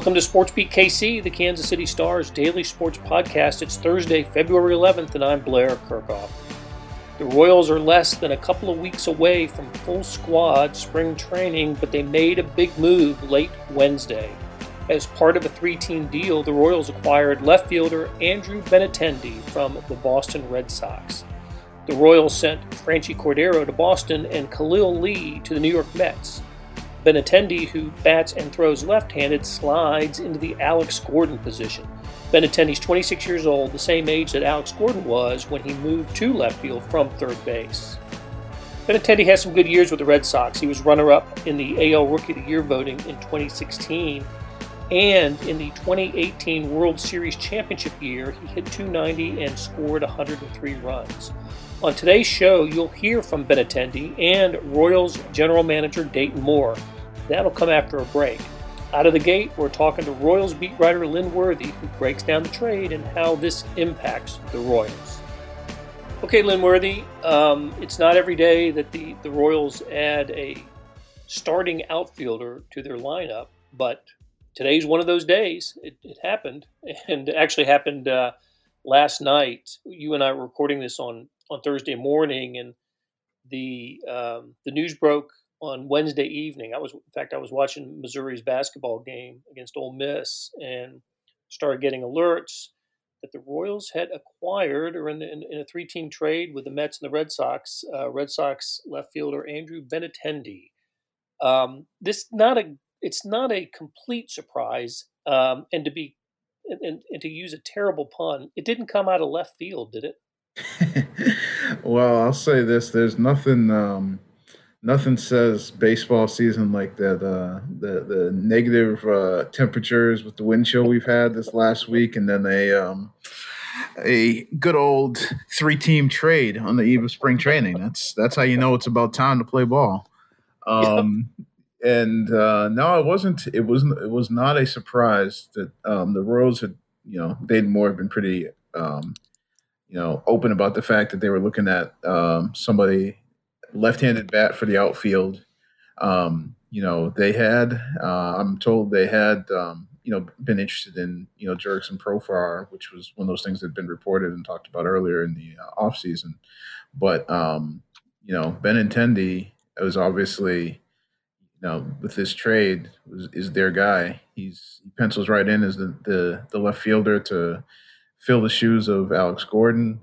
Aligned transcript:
Welcome 0.00 0.14
to 0.14 0.22
Sports 0.22 0.52
Beat 0.52 0.70
KC, 0.70 1.22
the 1.22 1.28
Kansas 1.28 1.68
City 1.68 1.84
Stars 1.84 2.30
daily 2.30 2.64
sports 2.64 2.96
podcast. 2.96 3.60
It's 3.60 3.76
Thursday, 3.76 4.22
February 4.22 4.74
11th, 4.74 5.14
and 5.14 5.22
I'm 5.22 5.42
Blair 5.42 5.76
Kerkhoff. 5.76 6.30
The 7.18 7.26
Royals 7.26 7.70
are 7.70 7.78
less 7.78 8.14
than 8.14 8.32
a 8.32 8.36
couple 8.38 8.70
of 8.70 8.78
weeks 8.78 9.08
away 9.08 9.46
from 9.46 9.70
full 9.70 10.02
squad 10.02 10.74
spring 10.74 11.16
training, 11.16 11.74
but 11.74 11.92
they 11.92 12.02
made 12.02 12.38
a 12.38 12.42
big 12.42 12.76
move 12.78 13.30
late 13.30 13.50
Wednesday. 13.72 14.34
As 14.88 15.04
part 15.04 15.36
of 15.36 15.44
a 15.44 15.50
three 15.50 15.76
team 15.76 16.06
deal, 16.06 16.42
the 16.42 16.50
Royals 16.50 16.88
acquired 16.88 17.42
left 17.42 17.68
fielder 17.68 18.08
Andrew 18.22 18.62
Benintendi 18.62 19.42
from 19.50 19.76
the 19.86 19.96
Boston 19.96 20.48
Red 20.48 20.70
Sox. 20.70 21.24
The 21.86 21.94
Royals 21.94 22.34
sent 22.34 22.70
Franchy 22.70 23.14
Cordero 23.14 23.66
to 23.66 23.72
Boston 23.72 24.24
and 24.24 24.50
Khalil 24.50 24.98
Lee 24.98 25.40
to 25.40 25.52
the 25.52 25.60
New 25.60 25.70
York 25.70 25.94
Mets. 25.94 26.40
Benintendi, 27.04 27.68
who 27.68 27.90
bats 28.02 28.34
and 28.34 28.52
throws 28.52 28.84
left 28.84 29.12
handed, 29.12 29.46
slides 29.46 30.20
into 30.20 30.38
the 30.38 30.54
Alex 30.60 31.00
Gordon 31.00 31.38
position. 31.38 31.88
Benintendi's 32.30 32.78
26 32.78 33.26
years 33.26 33.46
old, 33.46 33.72
the 33.72 33.78
same 33.78 34.08
age 34.08 34.32
that 34.32 34.42
Alex 34.42 34.72
Gordon 34.72 35.04
was 35.04 35.50
when 35.50 35.62
he 35.62 35.74
moved 35.74 36.14
to 36.16 36.32
left 36.32 36.60
field 36.60 36.82
from 36.84 37.08
third 37.10 37.42
base. 37.44 37.98
Benintendi 38.86 39.24
has 39.26 39.42
some 39.42 39.54
good 39.54 39.68
years 39.68 39.90
with 39.90 39.98
the 39.98 40.04
Red 40.04 40.26
Sox. 40.26 40.60
He 40.60 40.66
was 40.66 40.80
runner 40.82 41.12
up 41.12 41.46
in 41.46 41.56
the 41.56 41.94
AL 41.94 42.06
Rookie 42.06 42.32
of 42.32 42.38
the 42.38 42.48
Year 42.48 42.62
voting 42.62 42.98
in 43.00 43.16
2016. 43.20 44.24
And 44.90 45.40
in 45.42 45.58
the 45.58 45.70
2018 45.70 46.70
World 46.70 46.98
Series 46.98 47.36
Championship 47.36 47.92
year, 48.02 48.32
he 48.32 48.46
hit 48.48 48.66
290 48.66 49.44
and 49.44 49.56
scored 49.56 50.02
103 50.02 50.74
runs. 50.74 51.32
On 51.82 51.94
today's 51.94 52.26
show, 52.26 52.64
you'll 52.64 52.88
hear 52.88 53.22
from 53.22 53.46
Benintendi 53.46 54.14
and 54.18 54.62
Royals 54.70 55.18
general 55.32 55.62
manager 55.62 56.04
Dayton 56.04 56.42
Moore. 56.42 56.76
That'll 57.26 57.50
come 57.50 57.70
after 57.70 57.96
a 57.96 58.04
break. 58.06 58.38
Out 58.92 59.06
of 59.06 59.14
the 59.14 59.18
gate, 59.18 59.50
we're 59.56 59.70
talking 59.70 60.04
to 60.04 60.12
Royals 60.12 60.52
beat 60.52 60.78
writer 60.78 61.06
Lynn 61.06 61.32
Worthy, 61.32 61.68
who 61.68 61.86
breaks 61.98 62.22
down 62.22 62.42
the 62.42 62.50
trade 62.50 62.92
and 62.92 63.02
how 63.06 63.34
this 63.34 63.64
impacts 63.78 64.38
the 64.52 64.58
Royals. 64.58 65.20
Okay, 66.22 66.42
Lynn 66.42 66.60
Worthy, 66.60 67.02
um, 67.24 67.74
it's 67.80 67.98
not 67.98 68.14
every 68.14 68.36
day 68.36 68.70
that 68.72 68.92
the, 68.92 69.16
the 69.22 69.30
Royals 69.30 69.80
add 69.90 70.30
a 70.32 70.62
starting 71.28 71.88
outfielder 71.88 72.62
to 72.72 72.82
their 72.82 72.98
lineup, 72.98 73.46
but 73.72 74.04
today's 74.54 74.84
one 74.84 75.00
of 75.00 75.06
those 75.06 75.24
days. 75.24 75.78
It, 75.82 75.96
it 76.02 76.18
happened, 76.22 76.66
and 77.08 77.30
actually 77.30 77.64
happened 77.64 78.06
uh, 78.06 78.32
last 78.84 79.22
night. 79.22 79.78
You 79.86 80.12
and 80.12 80.22
I 80.22 80.32
were 80.32 80.42
recording 80.42 80.80
this 80.80 80.98
on 80.98 81.28
on 81.50 81.60
Thursday 81.62 81.94
morning, 81.94 82.56
and 82.56 82.74
the 83.50 84.00
um, 84.08 84.54
the 84.64 84.72
news 84.72 84.94
broke 84.94 85.30
on 85.60 85.88
Wednesday 85.88 86.24
evening. 86.24 86.72
I 86.74 86.78
was, 86.78 86.92
in 86.92 87.00
fact, 87.14 87.34
I 87.34 87.38
was 87.38 87.52
watching 87.52 88.00
Missouri's 88.00 88.42
basketball 88.42 89.00
game 89.00 89.42
against 89.50 89.76
Ole 89.76 89.92
Miss, 89.92 90.50
and 90.60 91.02
started 91.48 91.80
getting 91.80 92.02
alerts 92.02 92.68
that 93.22 93.32
the 93.32 93.42
Royals 93.46 93.90
had 93.92 94.08
acquired, 94.14 94.96
or 94.96 95.08
in, 95.10 95.18
the, 95.18 95.30
in, 95.30 95.42
in 95.50 95.60
a 95.60 95.64
three-team 95.64 96.08
trade 96.08 96.52
with 96.54 96.64
the 96.64 96.70
Mets 96.70 97.00
and 97.00 97.10
the 97.10 97.12
Red 97.12 97.30
Sox, 97.30 97.84
uh, 97.94 98.08
Red 98.08 98.30
Sox 98.30 98.80
left 98.86 99.12
fielder 99.12 99.46
Andrew 99.46 99.82
Benintendi. 99.82 100.70
Um, 101.42 101.86
this 102.00 102.26
not 102.32 102.56
a 102.58 102.76
it's 103.02 103.24
not 103.24 103.50
a 103.50 103.70
complete 103.76 104.30
surprise, 104.30 105.06
um, 105.26 105.66
and 105.72 105.84
to 105.84 105.90
be 105.90 106.16
and, 106.66 106.80
and, 106.82 107.02
and 107.10 107.20
to 107.22 107.28
use 107.28 107.52
a 107.52 107.58
terrible 107.58 108.06
pun, 108.06 108.50
it 108.56 108.64
didn't 108.64 108.88
come 108.88 109.08
out 109.08 109.20
of 109.20 109.28
left 109.28 109.54
field, 109.58 109.92
did 109.92 110.04
it? 110.04 110.14
well, 111.84 112.22
I'll 112.22 112.32
say 112.32 112.62
this: 112.62 112.90
there's 112.90 113.18
nothing, 113.18 113.70
um, 113.70 114.20
nothing 114.82 115.16
says 115.16 115.70
baseball 115.70 116.28
season 116.28 116.72
like 116.72 116.96
that. 116.96 117.22
Uh, 117.22 117.60
the 117.78 118.04
the 118.04 118.30
negative 118.34 119.04
uh, 119.04 119.44
temperatures 119.52 120.24
with 120.24 120.36
the 120.36 120.44
wind 120.44 120.66
chill 120.66 120.84
we've 120.84 121.06
had 121.06 121.34
this 121.34 121.54
last 121.54 121.88
week, 121.88 122.16
and 122.16 122.28
then 122.28 122.46
a 122.46 122.72
um, 122.72 123.12
a 124.04 124.44
good 124.58 124.74
old 124.74 125.18
three 125.50 125.76
team 125.76 126.08
trade 126.08 126.58
on 126.58 126.76
the 126.76 126.82
eve 126.82 127.04
of 127.04 127.10
spring 127.10 127.38
training. 127.38 127.78
That's 127.78 128.12
that's 128.14 128.36
how 128.36 128.42
you 128.42 128.56
know 128.56 128.74
it's 128.74 128.86
about 128.86 129.14
time 129.14 129.38
to 129.38 129.44
play 129.44 129.64
ball. 129.64 130.08
Um, 130.66 131.30
And 131.82 132.30
uh, 132.30 132.68
no, 132.68 132.98
it 133.00 133.06
wasn't. 133.06 133.46
It 133.54 133.60
wasn't. 133.60 133.98
It 134.02 134.10
was 134.10 134.28
not 134.30 134.58
a 134.58 134.66
surprise 134.66 135.48
that 135.54 135.70
um, 135.86 136.12
the 136.12 136.20
Royals 136.22 136.60
had. 136.60 136.74
You 137.08 137.18
know, 137.18 137.38
they'd 137.40 137.66
more 137.66 137.88
have 137.88 137.96
been 137.96 138.10
pretty 138.10 138.48
um, 138.74 139.14
you 139.90 139.98
know, 139.98 140.22
open 140.26 140.52
about 140.52 140.74
the 140.74 140.82
fact 140.82 141.10
that 141.10 141.20
they 141.20 141.28
were 141.28 141.40
looking 141.40 141.66
at 141.66 141.94
um, 142.04 142.52
somebody 142.54 143.16
left-handed 143.74 144.30
bat 144.30 144.54
for 144.54 144.66
the 144.66 144.78
outfield. 144.78 145.44
Um, 146.00 146.54
you 146.70 146.80
know, 146.80 147.10
they 147.10 147.32
had, 147.32 147.72
uh, 148.00 148.36
I'm 148.38 148.58
told 148.58 148.92
they 148.92 149.08
had, 149.08 149.50
um, 149.50 149.88
you 150.04 150.12
know, 150.12 150.26
been 150.42 150.60
interested 150.60 150.96
in, 150.96 151.26
you 151.36 151.48
know, 151.48 151.56
Jurickson 151.56 151.98
Profar, 151.98 152.70
which 152.70 152.92
was 152.92 153.12
one 153.16 153.24
of 153.24 153.32
those 153.32 153.42
things 153.42 153.60
that 153.60 153.66
had 153.66 153.74
been 153.74 153.88
reported 153.88 154.32
and 154.32 154.44
talked 154.44 154.68
about 154.68 154.86
earlier 154.86 155.24
in 155.24 155.34
the 155.34 155.56
uh, 155.60 155.84
off 155.84 155.96
season. 155.96 156.36
But, 156.94 157.28
um, 157.28 157.82
you 158.24 158.32
know, 158.32 158.56
Benintendi 158.62 159.50
was 159.80 159.96
obviously, 159.96 160.80
you 161.60 161.68
know, 161.68 161.84
with 162.00 162.14
this 162.14 162.32
trade 162.32 162.90
was, 163.06 163.28
is 163.32 163.52
their 163.52 163.72
guy. 163.72 164.20
He's 164.34 164.80
he 164.84 164.90
pencils 164.96 165.28
right 165.28 165.48
in 165.48 165.64
as 165.64 165.76
the, 165.76 165.96
the, 166.04 166.46
the 166.52 166.58
left 166.58 166.80
fielder 166.80 167.18
to, 167.20 167.64
fill 168.20 168.40
the 168.40 168.48
shoes 168.48 168.88
of 168.88 169.12
Alex 169.12 169.44
Gordon. 169.44 170.00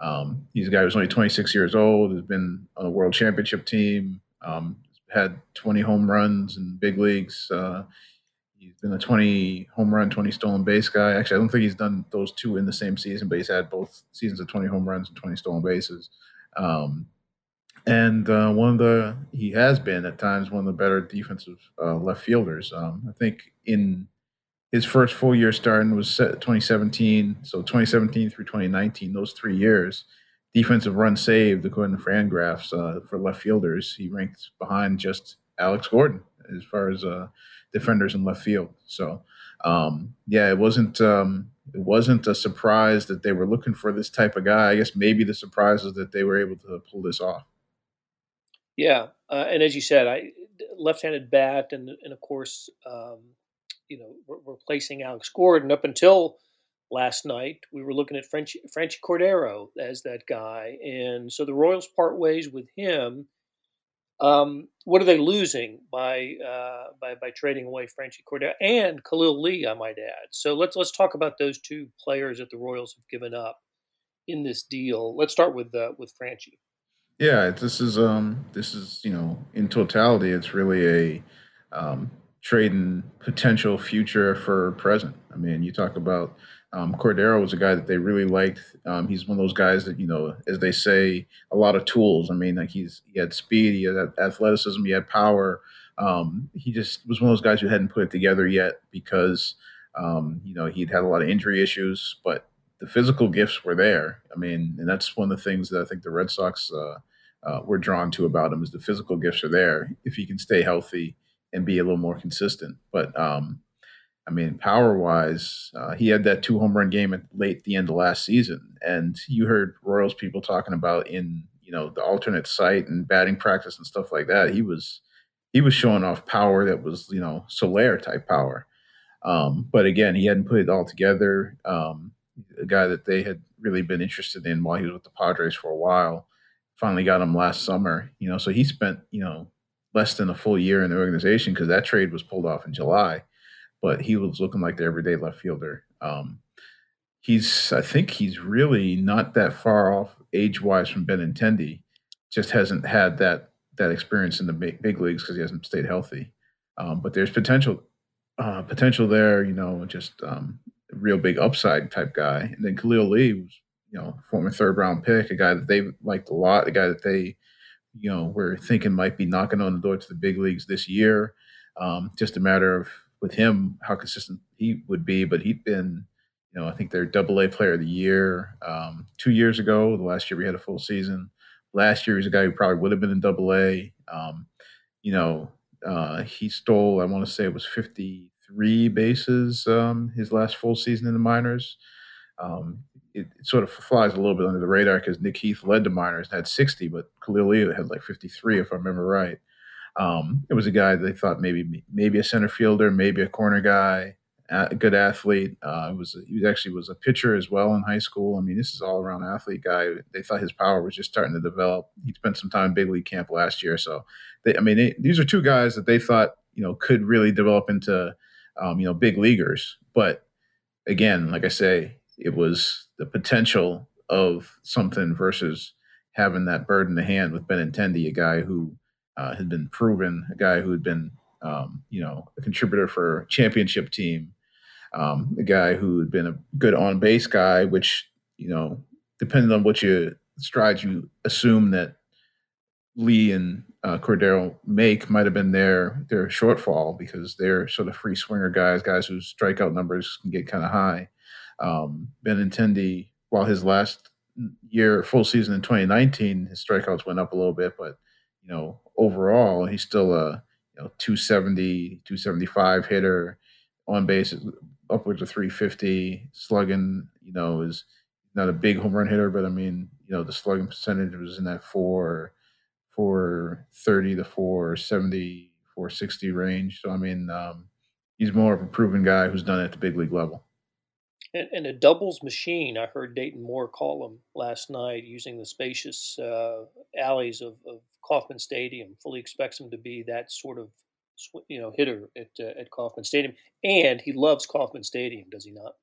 Um, 0.00 0.46
he's 0.54 0.68
a 0.68 0.70
guy 0.70 0.82
who's 0.82 0.96
only 0.96 1.08
26 1.08 1.54
years 1.54 1.74
old, 1.74 2.12
has 2.12 2.22
been 2.22 2.66
on 2.76 2.86
a 2.86 2.90
world 2.90 3.14
championship 3.14 3.66
team, 3.66 4.20
um, 4.42 4.76
had 5.12 5.40
20 5.54 5.80
home 5.80 6.10
runs 6.10 6.56
in 6.56 6.76
big 6.80 6.98
leagues. 6.98 7.50
Uh, 7.50 7.84
he's 8.58 8.74
been 8.80 8.92
a 8.92 8.98
20 8.98 9.68
home 9.74 9.94
run, 9.94 10.10
20 10.10 10.30
stolen 10.30 10.64
base 10.64 10.88
guy. 10.88 11.12
Actually, 11.12 11.36
I 11.36 11.40
don't 11.40 11.48
think 11.48 11.62
he's 11.62 11.74
done 11.74 12.04
those 12.10 12.32
two 12.32 12.56
in 12.56 12.66
the 12.66 12.72
same 12.72 12.96
season, 12.96 13.28
but 13.28 13.38
he's 13.38 13.48
had 13.48 13.70
both 13.70 14.02
seasons 14.12 14.40
of 14.40 14.48
20 14.48 14.66
home 14.66 14.88
runs 14.88 15.08
and 15.08 15.16
20 15.16 15.36
stolen 15.36 15.62
bases. 15.62 16.10
Um, 16.56 17.06
and 17.86 18.28
uh, 18.28 18.50
one 18.50 18.70
of 18.70 18.78
the 18.78 19.16
he 19.32 19.52
has 19.52 19.78
been 19.78 20.04
at 20.06 20.18
times 20.18 20.50
one 20.50 20.60
of 20.60 20.66
the 20.66 20.72
better 20.72 21.00
defensive 21.00 21.58
uh, 21.80 21.94
left 21.94 22.22
fielders. 22.22 22.72
Um, 22.72 23.06
I 23.08 23.12
think 23.12 23.52
in 23.64 24.08
his 24.72 24.84
first 24.84 25.14
full 25.14 25.34
year 25.34 25.52
starting 25.52 25.94
was 25.94 26.16
2017. 26.16 27.38
So 27.42 27.58
2017 27.62 28.30
through 28.30 28.44
2019, 28.46 29.12
those 29.12 29.32
three 29.32 29.56
years, 29.56 30.04
defensive 30.54 30.96
run 30.96 31.16
saved 31.16 31.64
according 31.64 31.96
to 31.96 32.02
Fangraphs 32.02 32.72
uh, 32.72 33.00
for 33.06 33.18
left 33.18 33.42
fielders. 33.42 33.94
He 33.94 34.08
ranked 34.08 34.50
behind 34.58 34.98
just 34.98 35.36
Alex 35.58 35.88
Gordon 35.88 36.22
as 36.54 36.64
far 36.64 36.90
as 36.90 37.04
uh, 37.04 37.28
defenders 37.72 38.14
in 38.14 38.24
left 38.24 38.42
field. 38.42 38.70
So 38.86 39.22
um, 39.64 40.14
yeah, 40.26 40.50
it 40.50 40.58
wasn't 40.58 41.00
um, 41.00 41.50
it 41.72 41.80
wasn't 41.80 42.26
a 42.26 42.34
surprise 42.34 43.06
that 43.06 43.22
they 43.22 43.32
were 43.32 43.46
looking 43.46 43.74
for 43.74 43.92
this 43.92 44.10
type 44.10 44.36
of 44.36 44.44
guy. 44.44 44.70
I 44.70 44.76
guess 44.76 44.94
maybe 44.94 45.24
the 45.24 45.34
surprise 45.34 45.84
is 45.84 45.94
that 45.94 46.12
they 46.12 46.24
were 46.24 46.40
able 46.40 46.56
to 46.56 46.82
pull 46.90 47.02
this 47.02 47.20
off. 47.20 47.44
Yeah, 48.76 49.06
uh, 49.30 49.46
and 49.48 49.62
as 49.62 49.74
you 49.74 49.80
said, 49.80 50.06
I 50.06 50.32
left-handed 50.76 51.30
bat, 51.30 51.68
and 51.72 51.90
and 52.02 52.12
of 52.12 52.20
course. 52.20 52.68
Um, 52.90 53.18
you 53.88 53.98
know, 53.98 54.14
re- 54.28 54.40
replacing 54.46 55.02
Alex 55.02 55.30
Gordon. 55.34 55.72
Up 55.72 55.84
until 55.84 56.36
last 56.90 57.26
night, 57.26 57.60
we 57.72 57.82
were 57.82 57.94
looking 57.94 58.16
at 58.16 58.26
French, 58.26 58.56
Franchy 58.76 58.96
Cordero 59.04 59.68
as 59.80 60.02
that 60.02 60.22
guy. 60.28 60.76
And 60.82 61.32
so 61.32 61.44
the 61.44 61.54
Royals 61.54 61.88
part 61.94 62.18
ways 62.18 62.48
with 62.48 62.66
him. 62.76 63.26
Um, 64.18 64.68
what 64.84 65.02
are 65.02 65.06
they 65.06 65.18
losing 65.18 65.80
by, 65.92 66.36
uh, 66.42 66.84
by 67.00 67.16
by 67.20 67.30
trading 67.36 67.66
away 67.66 67.86
Franchy 67.86 68.22
Cordero 68.26 68.52
and 68.62 69.04
Khalil 69.04 69.42
Lee? 69.42 69.66
I 69.66 69.74
might 69.74 69.98
add. 69.98 70.28
So 70.30 70.54
let's 70.54 70.74
let's 70.74 70.90
talk 70.90 71.12
about 71.14 71.34
those 71.38 71.58
two 71.58 71.88
players 72.02 72.38
that 72.38 72.48
the 72.50 72.56
Royals 72.56 72.94
have 72.96 73.06
given 73.08 73.34
up 73.34 73.58
in 74.26 74.42
this 74.42 74.62
deal. 74.62 75.14
Let's 75.14 75.32
start 75.32 75.54
with 75.54 75.74
uh, 75.74 75.92
with 75.98 76.14
Franchy. 76.20 76.54
Yeah, 77.18 77.50
this 77.50 77.80
is 77.80 77.98
um 77.98 78.46
this 78.52 78.74
is 78.74 79.00
you 79.04 79.12
know 79.12 79.44
in 79.54 79.68
totality, 79.68 80.30
it's 80.30 80.54
really 80.54 80.86
a 80.86 81.22
um, 81.72 82.10
trading 82.46 83.02
potential 83.18 83.76
future 83.76 84.36
for 84.36 84.70
present. 84.72 85.16
I 85.34 85.36
mean, 85.36 85.64
you 85.64 85.72
talk 85.72 85.96
about 85.96 86.38
um, 86.72 86.94
Cordero 86.94 87.40
was 87.40 87.52
a 87.52 87.56
guy 87.56 87.74
that 87.74 87.88
they 87.88 87.96
really 87.96 88.24
liked. 88.24 88.60
Um, 88.86 89.08
he's 89.08 89.26
one 89.26 89.36
of 89.36 89.42
those 89.42 89.52
guys 89.52 89.84
that 89.84 89.98
you 89.98 90.06
know, 90.06 90.36
as 90.46 90.60
they 90.60 90.70
say, 90.70 91.26
a 91.50 91.56
lot 91.56 91.74
of 91.74 91.86
tools. 91.86 92.30
I 92.30 92.34
mean, 92.34 92.54
like 92.54 92.70
he's 92.70 93.02
he 93.12 93.18
had 93.18 93.34
speed, 93.34 93.74
he 93.74 93.82
had 93.82 94.12
athleticism, 94.16 94.84
he 94.84 94.92
had 94.92 95.08
power. 95.08 95.60
Um, 95.98 96.48
he 96.54 96.70
just 96.70 97.00
was 97.08 97.20
one 97.20 97.32
of 97.32 97.32
those 97.32 97.42
guys 97.42 97.60
who 97.60 97.66
hadn't 97.66 97.88
put 97.88 98.04
it 98.04 98.10
together 98.12 98.46
yet 98.46 98.74
because 98.92 99.56
um, 99.98 100.40
you 100.44 100.54
know 100.54 100.66
he'd 100.66 100.90
had 100.90 101.02
a 101.02 101.08
lot 101.08 101.22
of 101.22 101.28
injury 101.28 101.60
issues, 101.60 102.20
but 102.24 102.48
the 102.78 102.86
physical 102.86 103.26
gifts 103.28 103.64
were 103.64 103.74
there. 103.74 104.22
I 104.32 104.38
mean, 104.38 104.76
and 104.78 104.88
that's 104.88 105.16
one 105.16 105.32
of 105.32 105.36
the 105.36 105.42
things 105.42 105.68
that 105.70 105.80
I 105.80 105.84
think 105.84 106.04
the 106.04 106.10
Red 106.10 106.30
Sox 106.30 106.70
uh, 106.72 106.98
uh, 107.44 107.62
were 107.64 107.78
drawn 107.78 108.12
to 108.12 108.24
about 108.24 108.52
him 108.52 108.62
is 108.62 108.70
the 108.70 108.78
physical 108.78 109.16
gifts 109.16 109.42
are 109.42 109.48
there 109.48 109.96
if 110.04 110.14
he 110.14 110.26
can 110.26 110.38
stay 110.38 110.62
healthy 110.62 111.16
and 111.56 111.64
be 111.64 111.78
a 111.78 111.82
little 111.82 111.96
more 111.96 112.20
consistent. 112.20 112.76
But 112.92 113.18
um, 113.18 113.60
I 114.28 114.30
mean, 114.30 114.58
power 114.58 114.96
wise, 114.96 115.70
uh, 115.74 115.94
he 115.94 116.08
had 116.08 116.22
that 116.24 116.42
two 116.42 116.58
home 116.58 116.76
run 116.76 116.90
game 116.90 117.14
at 117.14 117.22
late 117.34 117.64
the 117.64 117.74
end 117.74 117.88
of 117.88 117.96
last 117.96 118.24
season, 118.24 118.76
and 118.82 119.16
you 119.26 119.46
heard 119.46 119.74
Royals 119.82 120.14
people 120.14 120.42
talking 120.42 120.74
about 120.74 121.08
in 121.08 121.44
you 121.62 121.72
know 121.72 121.88
the 121.88 122.02
alternate 122.02 122.46
site 122.46 122.86
and 122.86 123.08
batting 123.08 123.36
practice 123.36 123.78
and 123.78 123.86
stuff 123.86 124.12
like 124.12 124.26
that. 124.28 124.54
He 124.54 124.62
was 124.62 125.00
he 125.52 125.62
was 125.62 125.74
showing 125.74 126.04
off 126.04 126.26
power 126.26 126.66
that 126.66 126.82
was 126.82 127.08
you 127.10 127.20
know 127.20 127.46
Soler 127.48 127.98
type 127.98 128.28
power. 128.28 128.66
Um, 129.22 129.66
but 129.72 129.86
again, 129.86 130.14
he 130.14 130.26
hadn't 130.26 130.48
put 130.48 130.60
it 130.60 130.68
all 130.68 130.84
together. 130.84 131.56
Um, 131.64 132.12
a 132.60 132.66
guy 132.66 132.86
that 132.86 133.06
they 133.06 133.22
had 133.22 133.40
really 133.60 133.82
been 133.82 134.02
interested 134.02 134.46
in 134.46 134.62
while 134.62 134.78
he 134.78 134.84
was 134.84 134.92
with 134.92 135.04
the 135.04 135.10
Padres 135.10 135.54
for 135.54 135.70
a 135.70 135.76
while. 135.76 136.28
Finally 136.76 137.04
got 137.04 137.22
him 137.22 137.34
last 137.34 137.64
summer. 137.64 138.12
You 138.18 138.28
know, 138.28 138.36
so 138.36 138.50
he 138.50 138.62
spent 138.62 139.00
you 139.10 139.20
know 139.20 139.48
less 139.96 140.14
than 140.14 140.30
a 140.30 140.34
full 140.34 140.58
year 140.58 140.84
in 140.84 140.90
the 140.90 140.98
organization 140.98 141.54
because 141.54 141.68
that 141.68 141.86
trade 141.86 142.12
was 142.12 142.22
pulled 142.22 142.44
off 142.46 142.66
in 142.66 142.74
July. 142.74 143.22
But 143.80 144.02
he 144.02 144.16
was 144.16 144.38
looking 144.38 144.60
like 144.60 144.76
the 144.76 144.84
everyday 144.84 145.16
left 145.16 145.40
fielder. 145.40 145.84
Um, 146.00 146.40
he's, 147.20 147.72
I 147.72 147.80
think 147.80 148.10
he's 148.10 148.38
really 148.38 148.94
not 148.96 149.34
that 149.34 149.54
far 149.54 149.92
off 149.92 150.16
age 150.32 150.60
wise 150.60 150.90
from 150.90 151.06
Benintendi. 151.06 151.80
Just 152.30 152.50
hasn't 152.50 152.86
had 152.86 153.18
that 153.18 153.50
that 153.78 153.90
experience 153.90 154.40
in 154.40 154.46
the 154.46 154.54
big, 154.54 155.00
leagues 155.00 155.22
because 155.22 155.36
he 155.36 155.42
hasn't 155.42 155.66
stayed 155.66 155.84
healthy. 155.84 156.32
Um, 156.78 157.00
but 157.00 157.12
there's 157.12 157.30
potential 157.30 157.82
uh, 158.38 158.62
potential 158.62 159.08
there. 159.08 159.44
You 159.44 159.52
know, 159.54 159.84
just 159.86 160.22
um, 160.22 160.58
real 160.92 161.18
big 161.18 161.38
upside 161.38 161.90
type 161.90 162.14
guy. 162.14 162.52
And 162.54 162.64
then 162.64 162.76
Khalil 162.76 163.08
Lee 163.08 163.32
was, 163.32 163.60
you 163.90 163.98
know, 163.98 164.16
former 164.30 164.50
third 164.50 164.76
round 164.76 165.04
pick, 165.04 165.30
a 165.30 165.36
guy 165.36 165.54
that 165.54 165.68
they 165.68 165.82
liked 166.02 166.30
a 166.30 166.34
lot, 166.34 166.68
a 166.68 166.70
guy 166.70 166.88
that 166.88 167.02
they, 167.02 167.36
you 167.98 168.10
know, 168.10 168.24
we're 168.24 168.56
thinking 168.56 168.92
might 168.92 169.16
be 169.16 169.26
knocking 169.26 169.60
on 169.60 169.74
the 169.74 169.80
door 169.80 169.96
to 169.96 170.08
the 170.08 170.14
big 170.14 170.38
leagues 170.38 170.66
this 170.66 170.88
year. 170.88 171.34
Um, 171.80 172.10
just 172.16 172.36
a 172.36 172.40
matter 172.40 172.76
of 172.76 172.88
with 173.20 173.34
him 173.34 173.78
how 173.82 173.96
consistent 173.96 174.40
he 174.56 174.82
would 174.88 175.04
be. 175.04 175.24
But 175.24 175.42
he'd 175.42 175.64
been, 175.64 176.06
you 176.54 176.60
know, 176.60 176.68
I 176.68 176.72
think 176.72 176.90
they're 176.90 177.06
Double 177.06 177.40
A 177.40 177.48
Player 177.48 177.74
of 177.74 177.80
the 177.80 177.86
Year 177.86 178.56
um, 178.66 179.06
two 179.18 179.30
years 179.30 179.58
ago. 179.58 179.96
The 179.96 180.02
last 180.02 180.30
year 180.30 180.38
we 180.38 180.46
had 180.46 180.54
a 180.54 180.58
full 180.58 180.78
season. 180.78 181.30
Last 181.74 182.06
year 182.06 182.16
he's 182.16 182.26
a 182.26 182.30
guy 182.30 182.44
who 182.44 182.52
probably 182.52 182.78
would 182.78 182.92
have 182.92 183.00
been 183.00 183.10
in 183.10 183.20
Double 183.20 183.52
A. 183.54 183.92
Um, 184.12 184.46
you 185.02 185.12
know, 185.12 185.50
uh, 185.86 186.22
he 186.22 186.48
stole, 186.48 187.00
I 187.00 187.04
want 187.04 187.24
to 187.26 187.30
say 187.30 187.44
it 187.44 187.54
was 187.54 187.66
53 187.66 188.88
bases 188.88 189.66
um, 189.66 190.12
his 190.16 190.32
last 190.32 190.56
full 190.56 190.74
season 190.74 191.06
in 191.06 191.12
the 191.12 191.18
minors. 191.18 191.76
Um, 192.38 192.80
it, 193.16 193.26
it, 193.38 193.46
sort 193.46 193.64
of 193.64 193.70
flies 193.70 194.12
a 194.12 194.16
little 194.16 194.34
bit 194.34 194.46
under 194.46 194.60
the 194.60 194.66
radar 194.66 194.98
because 194.98 195.20
Nick 195.20 195.36
Heath 195.38 195.64
led 195.64 195.84
the 195.84 195.90
minors 195.90 196.28
and 196.30 196.36
had 196.36 196.48
60, 196.48 196.88
but 196.88 197.10
Khalil 197.24 197.48
Lee 197.48 197.60
had 197.60 197.90
like 197.90 198.02
53, 198.02 198.60
if 198.60 198.72
I 198.72 198.76
remember 198.76 199.06
right. 199.06 199.38
Um, 199.96 200.44
it 200.50 200.54
was 200.54 200.66
a 200.66 200.70
guy 200.70 200.94
they 200.94 201.12
thought 201.12 201.40
maybe 201.40 201.82
maybe 201.92 202.18
a 202.18 202.24
center 202.24 202.48
fielder, 202.48 202.90
maybe 202.90 203.22
a 203.22 203.28
corner 203.28 203.62
guy, 203.62 204.16
a 204.50 204.74
good 204.74 204.94
athlete. 204.94 205.56
Uh, 205.62 205.92
was 205.96 206.16
he 206.28 206.46
actually 206.46 206.74
was 206.74 206.88
a 206.88 206.94
pitcher 206.94 207.34
as 207.34 207.50
well 207.50 207.74
in 207.74 207.82
high 207.82 207.98
school. 207.98 208.36
I 208.36 208.42
mean, 208.42 208.58
this 208.58 208.74
is 208.74 208.82
all 208.82 209.00
around 209.00 209.24
athlete 209.24 209.62
guy. 209.64 209.88
They 210.12 210.22
thought 210.22 210.42
his 210.42 210.52
power 210.52 210.82
was 210.82 210.94
just 210.94 211.10
starting 211.10 211.34
to 211.34 211.40
develop. 211.40 211.88
He 212.04 212.12
spent 212.12 212.36
some 212.36 212.50
time 212.50 212.66
in 212.66 212.74
big 212.74 212.90
league 212.90 213.06
camp 213.06 213.30
last 213.30 213.62
year, 213.62 213.78
so 213.78 214.04
they, 214.44 214.56
I 214.56 214.60
mean, 214.60 214.76
they, 214.76 214.94
these 214.98 215.18
are 215.18 215.24
two 215.24 215.42
guys 215.42 215.74
that 215.76 215.86
they 215.86 215.98
thought 215.98 216.34
you 216.54 216.62
know 216.62 216.74
could 216.74 217.02
really 217.02 217.32
develop 217.32 217.70
into 217.70 218.14
um, 218.60 218.78
you 218.78 218.86
know 218.86 218.94
big 218.94 219.16
leaguers. 219.18 219.78
But 219.94 220.26
again, 220.86 221.30
like 221.30 221.44
I 221.44 221.48
say, 221.48 221.95
it 222.18 222.34
was 222.34 222.88
the 222.98 223.06
potential 223.06 223.88
of 224.08 224.58
something 224.62 225.14
versus 225.14 225.72
having 226.12 226.46
that 226.46 226.66
bird 226.66 226.88
in 226.88 226.94
the 226.94 227.04
hand 227.04 227.32
with 227.32 227.46
Benintendi, 227.46 228.06
a 228.08 228.12
guy 228.12 228.40
who 228.40 228.74
uh, 229.16 229.34
had 229.34 229.48
been 229.48 229.68
proven, 229.70 230.26
a 230.32 230.36
guy 230.36 230.60
who 230.60 230.70
had 230.70 230.82
been 230.82 231.10
um, 231.42 231.82
you 231.90 232.00
know 232.00 232.28
a 232.38 232.42
contributor 232.42 232.88
for 232.88 233.20
a 233.20 233.26
championship 233.28 233.90
team, 233.90 234.32
um, 234.94 235.36
a 235.38 235.42
guy 235.42 235.74
who 235.74 235.98
had 235.98 236.10
been 236.10 236.26
a 236.26 236.38
good 236.58 236.74
on 236.74 236.98
base 236.98 237.26
guy, 237.26 237.64
which 237.64 238.08
you 238.36 238.48
know 238.48 238.82
depending 239.18 239.52
on 239.52 239.62
what 239.62 239.82
you 239.82 240.14
strides 240.38 240.84
you 240.84 241.08
assume 241.24 241.70
that 241.70 241.96
Lee 242.96 243.32
and 243.32 243.62
uh, 243.84 243.98
Cordero 243.98 244.54
make 244.66 245.08
might 245.10 245.26
have 245.26 245.34
been 245.34 245.52
their 245.52 246.04
their 246.08 246.26
shortfall 246.28 246.98
because 246.98 247.36
they're 247.38 247.68
sort 247.68 247.88
of 247.88 247.96
free 247.96 248.16
swinger 248.16 248.50
guys, 248.50 248.82
guys 248.82 249.06
whose 249.06 249.34
strikeout 249.38 249.72
numbers 249.72 250.18
can 250.22 250.30
get 250.30 250.46
kind 250.46 250.64
of 250.64 250.70
high. 250.70 251.08
Um, 251.58 252.08
Benintendi, 252.26 253.08
while 253.30 253.44
his 253.44 253.64
last 253.64 254.10
year 254.68 255.02
full 255.02 255.24
season 255.24 255.54
in 255.54 255.62
2019, 255.62 256.46
his 256.46 256.64
strikeouts 256.64 257.06
went 257.06 257.18
up 257.18 257.32
a 257.32 257.36
little 257.36 257.54
bit, 257.54 257.74
but 257.78 257.98
you 258.42 258.48
know 258.48 258.80
overall 258.98 259.66
he's 259.66 259.82
still 259.82 260.14
a 260.14 260.42
you 260.76 260.82
know 260.82 260.90
270, 260.98 262.00
275 262.04 262.86
hitter 262.86 263.38
on 263.88 264.06
base 264.06 264.34
upwards 264.90 265.22
of 265.22 265.28
350 265.28 266.28
slugging. 266.32 267.08
You 267.22 267.32
know 267.32 267.62
is 267.62 267.84
not 268.34 268.48
a 268.48 268.52
big 268.52 268.78
home 268.78 268.92
run 268.92 269.08
hitter, 269.08 269.30
but 269.30 269.44
I 269.44 269.48
mean 269.48 269.88
you 270.06 270.14
know 270.14 270.22
the 270.22 270.32
slugging 270.32 270.66
percentage 270.66 271.14
was 271.14 271.38
in 271.38 271.44
that 271.44 271.64
four 271.64 272.32
430 272.96 274.16
to 274.16 274.24
470, 274.24 275.52
460 275.74 276.30
range. 276.32 276.80
So, 276.82 276.90
I 276.90 276.96
mean, 276.96 277.28
um, 277.30 277.66
he's 278.16 278.32
more 278.32 278.54
of 278.54 278.62
a 278.62 278.66
proven 278.66 279.04
guy 279.04 279.28
who's 279.28 279.42
done 279.42 279.60
it 279.60 279.64
at 279.64 279.72
the 279.72 279.78
big 279.78 279.96
league 279.96 280.12
level. 280.12 280.45
And, 281.34 281.48
and, 281.52 281.66
a 281.66 281.72
doubles 281.72 282.22
machine, 282.22 282.78
I 282.78 282.86
heard 282.86 283.14
Dayton 283.14 283.42
Moore 283.42 283.68
call 283.68 284.06
him 284.06 284.18
last 284.34 284.70
night 284.70 285.04
using 285.04 285.38
the 285.38 285.44
spacious 285.44 286.18
uh, 286.18 286.64
alleys 286.98 287.40
of, 287.40 287.54
of, 287.66 287.80
Kauffman 288.06 288.38
Stadium. 288.38 288.96
Fully 289.02 289.18
expects 289.18 289.58
him 289.58 289.68
to 289.72 289.76
be 289.76 290.04
that 290.06 290.30
sort 290.30 290.60
of 290.60 290.68
you 291.48 291.60
know 291.60 291.72
hitter 291.76 292.08
at 292.16 292.28
uh, 292.38 292.60
at 292.60 292.70
Kauffman 292.70 293.04
Stadium, 293.04 293.34
and 293.64 294.00
he 294.00 294.12
loves 294.12 294.46
Kauffman 294.46 294.84
Stadium, 294.84 295.28
does 295.28 295.44
he 295.44 295.50
not? 295.50 295.74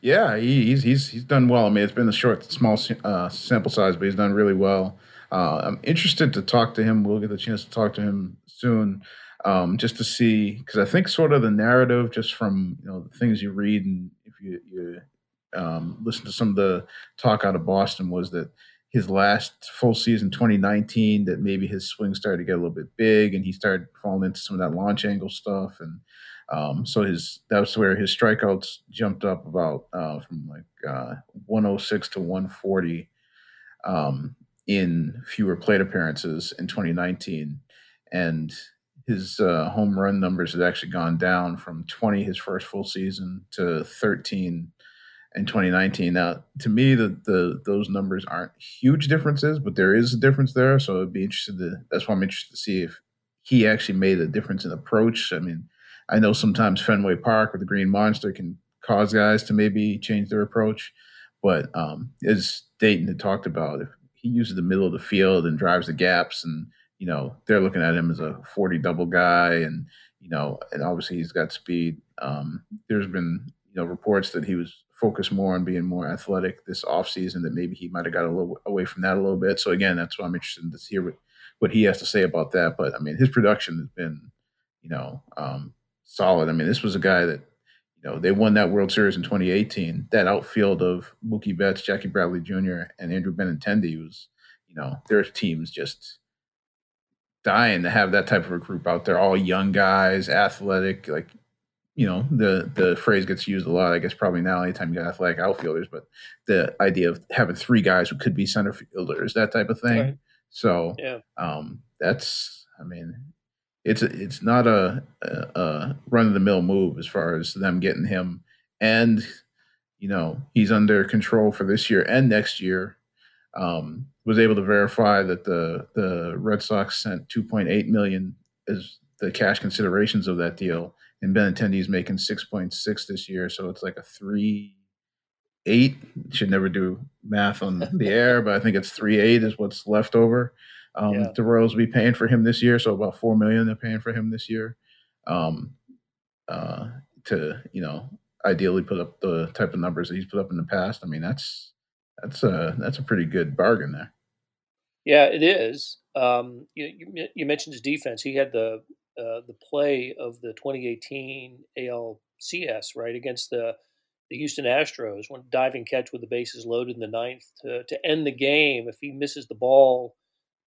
Yeah, 0.00 0.36
he, 0.36 0.66
he's 0.66 0.82
he's 0.82 1.08
he's 1.08 1.24
done 1.24 1.48
well. 1.48 1.66
I 1.66 1.70
mean, 1.70 1.84
it's 1.84 1.92
been 1.92 2.08
a 2.08 2.12
short, 2.12 2.50
small 2.50 2.78
uh, 3.02 3.28
sample 3.28 3.70
size, 3.70 3.96
but 3.96 4.04
he's 4.04 4.14
done 4.14 4.32
really 4.32 4.54
well. 4.54 4.98
Uh, 5.32 5.62
I'm 5.64 5.80
interested 5.82 6.32
to 6.34 6.42
talk 6.42 6.74
to 6.74 6.84
him. 6.84 7.04
We'll 7.04 7.20
get 7.20 7.30
the 7.30 7.36
chance 7.36 7.64
to 7.64 7.70
talk 7.70 7.94
to 7.94 8.02
him 8.02 8.36
soon, 8.46 9.02
um, 9.44 9.78
just 9.78 9.96
to 9.96 10.04
see 10.04 10.52
because 10.52 10.78
I 10.78 10.90
think 10.90 11.08
sort 11.08 11.32
of 11.32 11.42
the 11.42 11.50
narrative, 11.50 12.12
just 12.12 12.34
from 12.34 12.78
you 12.82 12.88
know 12.88 13.00
the 13.00 13.18
things 13.18 13.42
you 13.42 13.50
read 13.50 13.84
and 13.84 14.10
you, 14.44 14.60
you 14.70 15.00
um, 15.56 15.98
listen 16.04 16.24
to 16.24 16.32
some 16.32 16.50
of 16.50 16.56
the 16.56 16.86
talk 17.16 17.44
out 17.44 17.56
of 17.56 17.66
Boston, 17.66 18.10
was 18.10 18.30
that 18.30 18.50
his 18.90 19.10
last 19.10 19.70
full 19.72 19.94
season 19.94 20.30
2019 20.30 21.24
that 21.24 21.40
maybe 21.40 21.66
his 21.66 21.88
swing 21.88 22.14
started 22.14 22.38
to 22.38 22.44
get 22.44 22.52
a 22.52 22.56
little 22.56 22.70
bit 22.70 22.96
big 22.96 23.34
and 23.34 23.44
he 23.44 23.50
started 23.50 23.88
falling 24.00 24.24
into 24.24 24.38
some 24.38 24.54
of 24.54 24.60
that 24.60 24.76
launch 24.76 25.04
angle 25.04 25.28
stuff. 25.28 25.78
And 25.80 25.98
um, 26.52 26.86
so 26.86 27.02
his 27.02 27.40
that's 27.50 27.76
where 27.76 27.96
his 27.96 28.16
strikeouts 28.16 28.78
jumped 28.90 29.24
up 29.24 29.46
about 29.46 29.86
uh, 29.92 30.20
from 30.20 30.48
like 30.48 30.64
uh, 30.88 31.14
106 31.46 32.08
to 32.10 32.20
140 32.20 33.08
um, 33.84 34.36
in 34.66 35.22
fewer 35.26 35.56
plate 35.56 35.80
appearances 35.80 36.52
in 36.58 36.66
2019, 36.66 37.60
and 38.12 38.52
his 39.06 39.38
uh, 39.38 39.70
home 39.70 39.98
run 39.98 40.18
numbers 40.18 40.52
had 40.52 40.62
actually 40.62 40.90
gone 40.90 41.18
down 41.18 41.56
from 41.56 41.84
20 41.88 42.24
his 42.24 42.38
first 42.38 42.66
full 42.66 42.84
season 42.84 43.44
to 43.52 43.84
13 43.84 44.72
in 45.34 45.46
2019. 45.46 46.12
Now, 46.12 46.44
to 46.60 46.68
me, 46.68 46.94
the, 46.94 47.20
the 47.24 47.60
those 47.66 47.88
numbers 47.88 48.24
aren't 48.24 48.52
huge 48.58 49.08
differences, 49.08 49.58
but 49.58 49.74
there 49.76 49.94
is 49.94 50.14
a 50.14 50.18
difference 50.18 50.54
there. 50.54 50.78
So 50.78 51.02
I'd 51.02 51.12
be 51.12 51.24
interested 51.24 51.58
to. 51.58 51.76
That's 51.90 52.08
why 52.08 52.14
I'm 52.14 52.22
interested 52.22 52.52
to 52.52 52.56
see 52.56 52.82
if 52.82 53.00
he 53.42 53.66
actually 53.66 53.98
made 53.98 54.20
a 54.20 54.26
difference 54.26 54.64
in 54.64 54.72
approach. 54.72 55.32
I 55.32 55.38
mean, 55.38 55.68
I 56.08 56.18
know 56.18 56.32
sometimes 56.32 56.80
Fenway 56.80 57.16
Park 57.16 57.54
or 57.54 57.58
the 57.58 57.64
Green 57.64 57.90
Monster 57.90 58.32
can 58.32 58.58
cause 58.84 59.12
guys 59.12 59.42
to 59.44 59.52
maybe 59.52 59.98
change 59.98 60.28
their 60.28 60.42
approach, 60.42 60.92
but 61.42 61.66
um, 61.74 62.10
as 62.26 62.62
Dayton 62.78 63.08
had 63.08 63.18
talked 63.18 63.46
about, 63.46 63.80
if 63.80 63.88
he 64.14 64.28
uses 64.28 64.56
the 64.56 64.62
middle 64.62 64.86
of 64.86 64.92
the 64.92 64.98
field 64.98 65.46
and 65.46 65.58
drives 65.58 65.86
the 65.86 65.92
gaps 65.92 66.44
and 66.44 66.66
you 66.98 67.06
know 67.06 67.36
they're 67.46 67.60
looking 67.60 67.82
at 67.82 67.94
him 67.94 68.10
as 68.10 68.20
a 68.20 68.38
40 68.54 68.78
double 68.78 69.06
guy 69.06 69.54
and 69.54 69.86
you 70.20 70.30
know 70.30 70.58
and 70.72 70.82
obviously 70.82 71.16
he's 71.16 71.32
got 71.32 71.52
speed 71.52 72.00
um, 72.18 72.62
there's 72.88 73.06
been 73.06 73.46
you 73.66 73.74
know 73.74 73.84
reports 73.84 74.30
that 74.30 74.44
he 74.44 74.54
was 74.54 74.84
focused 74.92 75.32
more 75.32 75.54
on 75.54 75.64
being 75.64 75.84
more 75.84 76.10
athletic 76.10 76.64
this 76.64 76.84
offseason 76.84 77.42
that 77.42 77.52
maybe 77.52 77.74
he 77.74 77.88
might 77.88 78.04
have 78.04 78.14
got 78.14 78.24
a 78.24 78.30
little 78.30 78.58
away 78.66 78.84
from 78.84 79.02
that 79.02 79.16
a 79.16 79.20
little 79.20 79.36
bit 79.36 79.58
so 79.58 79.70
again 79.70 79.96
that's 79.96 80.18
why 80.18 80.24
i'm 80.24 80.34
interested 80.34 80.70
to 80.70 80.78
hear 80.88 81.02
what, 81.02 81.14
what 81.58 81.72
he 81.72 81.82
has 81.82 81.98
to 81.98 82.06
say 82.06 82.22
about 82.22 82.52
that 82.52 82.76
but 82.78 82.94
i 82.94 82.98
mean 82.98 83.16
his 83.16 83.28
production 83.28 83.78
has 83.78 83.88
been 83.88 84.30
you 84.82 84.88
know 84.88 85.22
um, 85.36 85.74
solid 86.04 86.48
i 86.48 86.52
mean 86.52 86.68
this 86.68 86.82
was 86.82 86.94
a 86.94 87.00
guy 87.00 87.24
that 87.24 87.40
you 88.04 88.10
know, 88.10 88.18
they 88.18 88.32
won 88.32 88.52
that 88.54 88.70
World 88.70 88.92
Series 88.92 89.16
in 89.16 89.22
2018. 89.22 90.08
That 90.12 90.26
outfield 90.26 90.82
of 90.82 91.14
Mookie 91.26 91.56
Betts, 91.56 91.80
Jackie 91.80 92.08
Bradley 92.08 92.40
Jr., 92.40 92.82
and 92.98 93.10
Andrew 93.10 93.34
Benintendi 93.34 93.98
was, 94.02 94.28
you 94.68 94.74
know, 94.74 94.96
their 95.08 95.24
teams 95.24 95.70
just 95.70 96.18
dying 97.44 97.82
to 97.82 97.90
have 97.90 98.12
that 98.12 98.26
type 98.26 98.46
of 98.46 98.52
a 98.52 98.58
group 98.58 98.86
out 98.86 99.04
there. 99.04 99.18
All 99.18 99.36
young 99.36 99.70
guys, 99.70 100.28
athletic, 100.28 101.06
like, 101.08 101.28
you 101.94 102.06
know, 102.06 102.26
the 102.30 102.68
the 102.74 102.96
phrase 102.96 103.24
gets 103.24 103.46
used 103.46 103.66
a 103.66 103.70
lot. 103.70 103.92
I 103.92 104.00
guess 104.00 104.14
probably 104.14 104.40
now 104.40 104.62
anytime 104.62 104.92
you 104.92 105.00
got 105.00 105.08
athletic 105.08 105.38
outfielders, 105.38 105.86
but 105.88 106.08
the 106.46 106.74
idea 106.80 107.10
of 107.10 107.24
having 107.30 107.54
three 107.54 107.82
guys 107.82 108.08
who 108.08 108.16
could 108.16 108.34
be 108.34 108.46
center 108.46 108.72
fielders, 108.72 109.34
that 109.34 109.52
type 109.52 109.68
of 109.68 109.80
thing. 109.80 110.00
Right. 110.00 110.18
So, 110.50 110.94
yeah. 110.98 111.18
um, 111.36 111.80
that's, 112.00 112.66
I 112.80 112.84
mean, 112.84 113.14
it's 113.84 114.02
a, 114.02 114.06
it's 114.06 114.42
not 114.42 114.66
a, 114.66 115.02
a, 115.22 115.60
a 115.60 115.96
run 116.08 116.26
of 116.26 116.34
the 116.34 116.40
mill 116.40 116.62
move 116.62 116.98
as 116.98 117.06
far 117.06 117.36
as 117.36 117.54
them 117.54 117.80
getting 117.80 118.06
him, 118.06 118.42
and 118.80 119.24
you 119.98 120.08
know 120.08 120.40
he's 120.54 120.72
under 120.72 121.04
control 121.04 121.52
for 121.52 121.64
this 121.64 121.90
year 121.90 122.02
and 122.02 122.28
next 122.28 122.60
year. 122.60 122.96
Um, 123.56 124.06
was 124.24 124.38
able 124.38 124.54
to 124.54 124.62
verify 124.62 125.22
that 125.22 125.44
the 125.44 125.86
the 125.94 126.34
Red 126.36 126.62
Sox 126.62 127.02
sent 127.02 127.28
2.8 127.28 127.88
million 127.88 128.36
as 128.68 128.98
the 129.20 129.30
cash 129.30 129.58
considerations 129.58 130.26
of 130.26 130.36
that 130.38 130.56
deal, 130.56 130.94
and 131.22 131.34
Benintendi's 131.34 131.88
making 131.88 132.18
six 132.18 132.44
point 132.44 132.72
six 132.72 133.06
this 133.06 133.28
year, 133.28 133.48
so 133.48 133.68
it's 133.68 133.82
like 133.82 133.96
a 133.96 134.02
three 134.02 134.76
eight. 135.66 135.96
Should 136.30 136.50
never 136.50 136.68
do 136.68 137.00
math 137.22 137.62
on 137.62 137.78
the 137.92 138.08
air, 138.08 138.42
but 138.42 138.54
I 138.54 138.60
think 138.60 138.76
it's 138.76 138.90
three 138.90 139.18
eight 139.18 139.42
is 139.42 139.58
what's 139.58 139.86
left 139.86 140.14
over. 140.14 140.54
Um, 140.96 141.14
yeah. 141.14 141.26
The 141.34 141.42
Royals 141.42 141.74
will 141.74 141.84
be 141.84 141.92
paying 141.92 142.14
for 142.14 142.28
him 142.28 142.44
this 142.44 142.62
year, 142.62 142.78
so 142.78 142.94
about 142.94 143.18
four 143.18 143.36
million 143.36 143.66
they're 143.66 143.74
paying 143.74 144.00
for 144.00 144.12
him 144.12 144.30
this 144.30 144.48
year. 144.48 144.76
Um, 145.26 145.74
uh, 146.48 146.88
to 147.24 147.60
you 147.72 147.82
know, 147.82 148.08
ideally 148.44 148.82
put 148.82 149.00
up 149.00 149.20
the 149.20 149.46
type 149.54 149.74
of 149.74 149.80
numbers 149.80 150.08
that 150.08 150.16
he's 150.16 150.26
put 150.26 150.40
up 150.40 150.50
in 150.50 150.56
the 150.56 150.64
past. 150.64 151.00
I 151.02 151.06
mean, 151.06 151.22
that's 151.22 151.72
that's 152.22 152.42
a 152.42 152.74
that's 152.78 152.98
a 152.98 153.02
pretty 153.02 153.24
good 153.24 153.56
bargain 153.56 153.92
there. 153.92 154.12
Yeah, 155.04 155.24
it 155.24 155.42
is. 155.42 155.98
Um, 156.16 156.66
you, 156.74 157.28
you, 157.34 157.44
mentioned 157.44 157.74
his 157.74 157.82
defense. 157.82 158.22
He 158.22 158.36
had 158.36 158.52
the 158.52 158.82
uh, 159.18 159.40
the 159.46 159.56
play 159.70 160.14
of 160.18 160.40
the 160.40 160.54
2018 160.54 161.58
ALCS 161.78 162.96
right 162.96 163.14
against 163.14 163.50
the 163.50 163.72
the 164.30 164.38
Houston 164.38 164.64
Astros, 164.64 165.24
one 165.28 165.44
diving 165.50 165.84
catch 165.84 166.10
with 166.10 166.22
the 166.22 166.26
bases 166.26 166.64
loaded 166.64 166.94
in 166.94 167.00
the 167.00 167.06
ninth 167.06 167.44
to, 167.62 167.84
to 167.84 168.06
end 168.06 168.26
the 168.26 168.32
game. 168.32 168.86
If 168.88 168.96
he 169.00 169.12
misses 169.12 169.46
the 169.46 169.54
ball, 169.54 170.16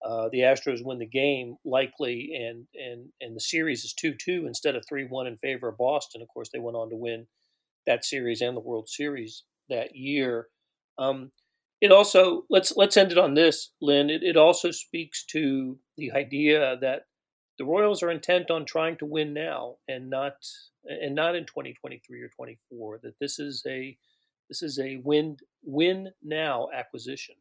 uh, 0.05 0.29
the 0.31 0.39
Astros 0.39 0.85
win 0.85 0.99
the 0.99 1.07
game 1.07 1.55
likely, 1.65 2.31
and 2.35 2.67
and 2.75 3.09
and 3.19 3.35
the 3.35 3.41
series 3.41 3.83
is 3.83 3.93
two 3.93 4.13
two 4.13 4.45
instead 4.45 4.75
of 4.75 4.85
three 4.87 5.05
one 5.05 5.27
in 5.27 5.37
favor 5.37 5.69
of 5.69 5.77
Boston. 5.77 6.21
Of 6.21 6.27
course, 6.27 6.49
they 6.53 6.59
went 6.59 6.77
on 6.77 6.89
to 6.89 6.95
win 6.95 7.27
that 7.87 8.05
series 8.05 8.41
and 8.41 8.55
the 8.55 8.61
World 8.61 8.89
Series 8.89 9.43
that 9.69 9.95
year. 9.95 10.47
Um, 10.97 11.31
it 11.81 11.91
also 11.91 12.43
let's 12.49 12.75
let's 12.75 12.97
end 12.97 13.11
it 13.11 13.17
on 13.17 13.35
this, 13.35 13.71
Lynn. 13.81 14.09
It, 14.09 14.23
it 14.23 14.37
also 14.37 14.71
speaks 14.71 15.25
to 15.27 15.77
the 15.97 16.11
idea 16.11 16.77
that 16.81 17.03
the 17.57 17.65
Royals 17.65 18.03
are 18.03 18.11
intent 18.11 18.51
on 18.51 18.65
trying 18.65 18.97
to 18.97 19.05
win 19.05 19.33
now 19.33 19.75
and 19.87 20.09
not 20.09 20.33
and 20.85 21.15
not 21.15 21.35
in 21.35 21.45
2023 21.45 22.21
or 22.21 22.29
24. 22.35 22.99
That 23.03 23.13
this 23.19 23.39
is 23.39 23.63
a 23.67 23.97
this 24.49 24.61
is 24.61 24.79
a 24.79 24.99
win 25.03 25.37
win 25.63 26.09
now 26.23 26.69
acquisition. 26.73 27.35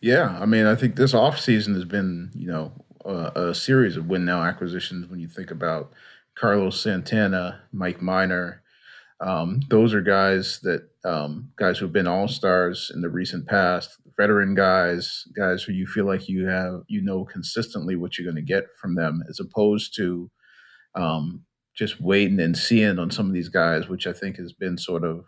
Yeah, 0.00 0.38
I 0.40 0.46
mean, 0.46 0.66
I 0.66 0.76
think 0.76 0.94
this 0.94 1.12
offseason 1.12 1.74
has 1.74 1.84
been, 1.84 2.30
you 2.32 2.46
know, 2.46 2.72
a, 3.04 3.48
a 3.48 3.54
series 3.54 3.96
of 3.96 4.06
win 4.06 4.24
now 4.24 4.42
acquisitions 4.42 5.08
when 5.08 5.18
you 5.18 5.26
think 5.26 5.50
about 5.50 5.92
Carlos 6.36 6.80
Santana, 6.80 7.62
Mike 7.72 8.00
Minor, 8.00 8.62
um, 9.20 9.60
those 9.68 9.94
are 9.94 10.00
guys 10.00 10.60
that 10.62 10.88
um, 11.04 11.50
guys 11.58 11.78
who've 11.78 11.92
been 11.92 12.06
all 12.06 12.28
stars 12.28 12.90
in 12.94 13.00
the 13.00 13.08
recent 13.08 13.46
past, 13.46 13.96
veteran 14.16 14.54
guys, 14.54 15.24
guys 15.36 15.62
who 15.62 15.72
you 15.72 15.86
feel 15.86 16.04
like 16.04 16.28
you 16.28 16.46
have 16.46 16.82
you 16.88 17.02
know 17.02 17.24
consistently 17.24 17.96
what 17.96 18.16
you're 18.16 18.30
going 18.30 18.36
to 18.36 18.52
get 18.52 18.66
from 18.80 18.94
them, 18.94 19.22
as 19.28 19.40
opposed 19.40 19.94
to 19.96 20.30
um, 20.94 21.44
just 21.74 22.00
waiting 22.00 22.40
and 22.40 22.56
seeing 22.56 22.98
on 22.98 23.10
some 23.10 23.26
of 23.26 23.32
these 23.32 23.48
guys, 23.48 23.88
which 23.88 24.06
I 24.06 24.12
think 24.12 24.36
has 24.36 24.52
been 24.52 24.78
sort 24.78 25.04
of 25.04 25.24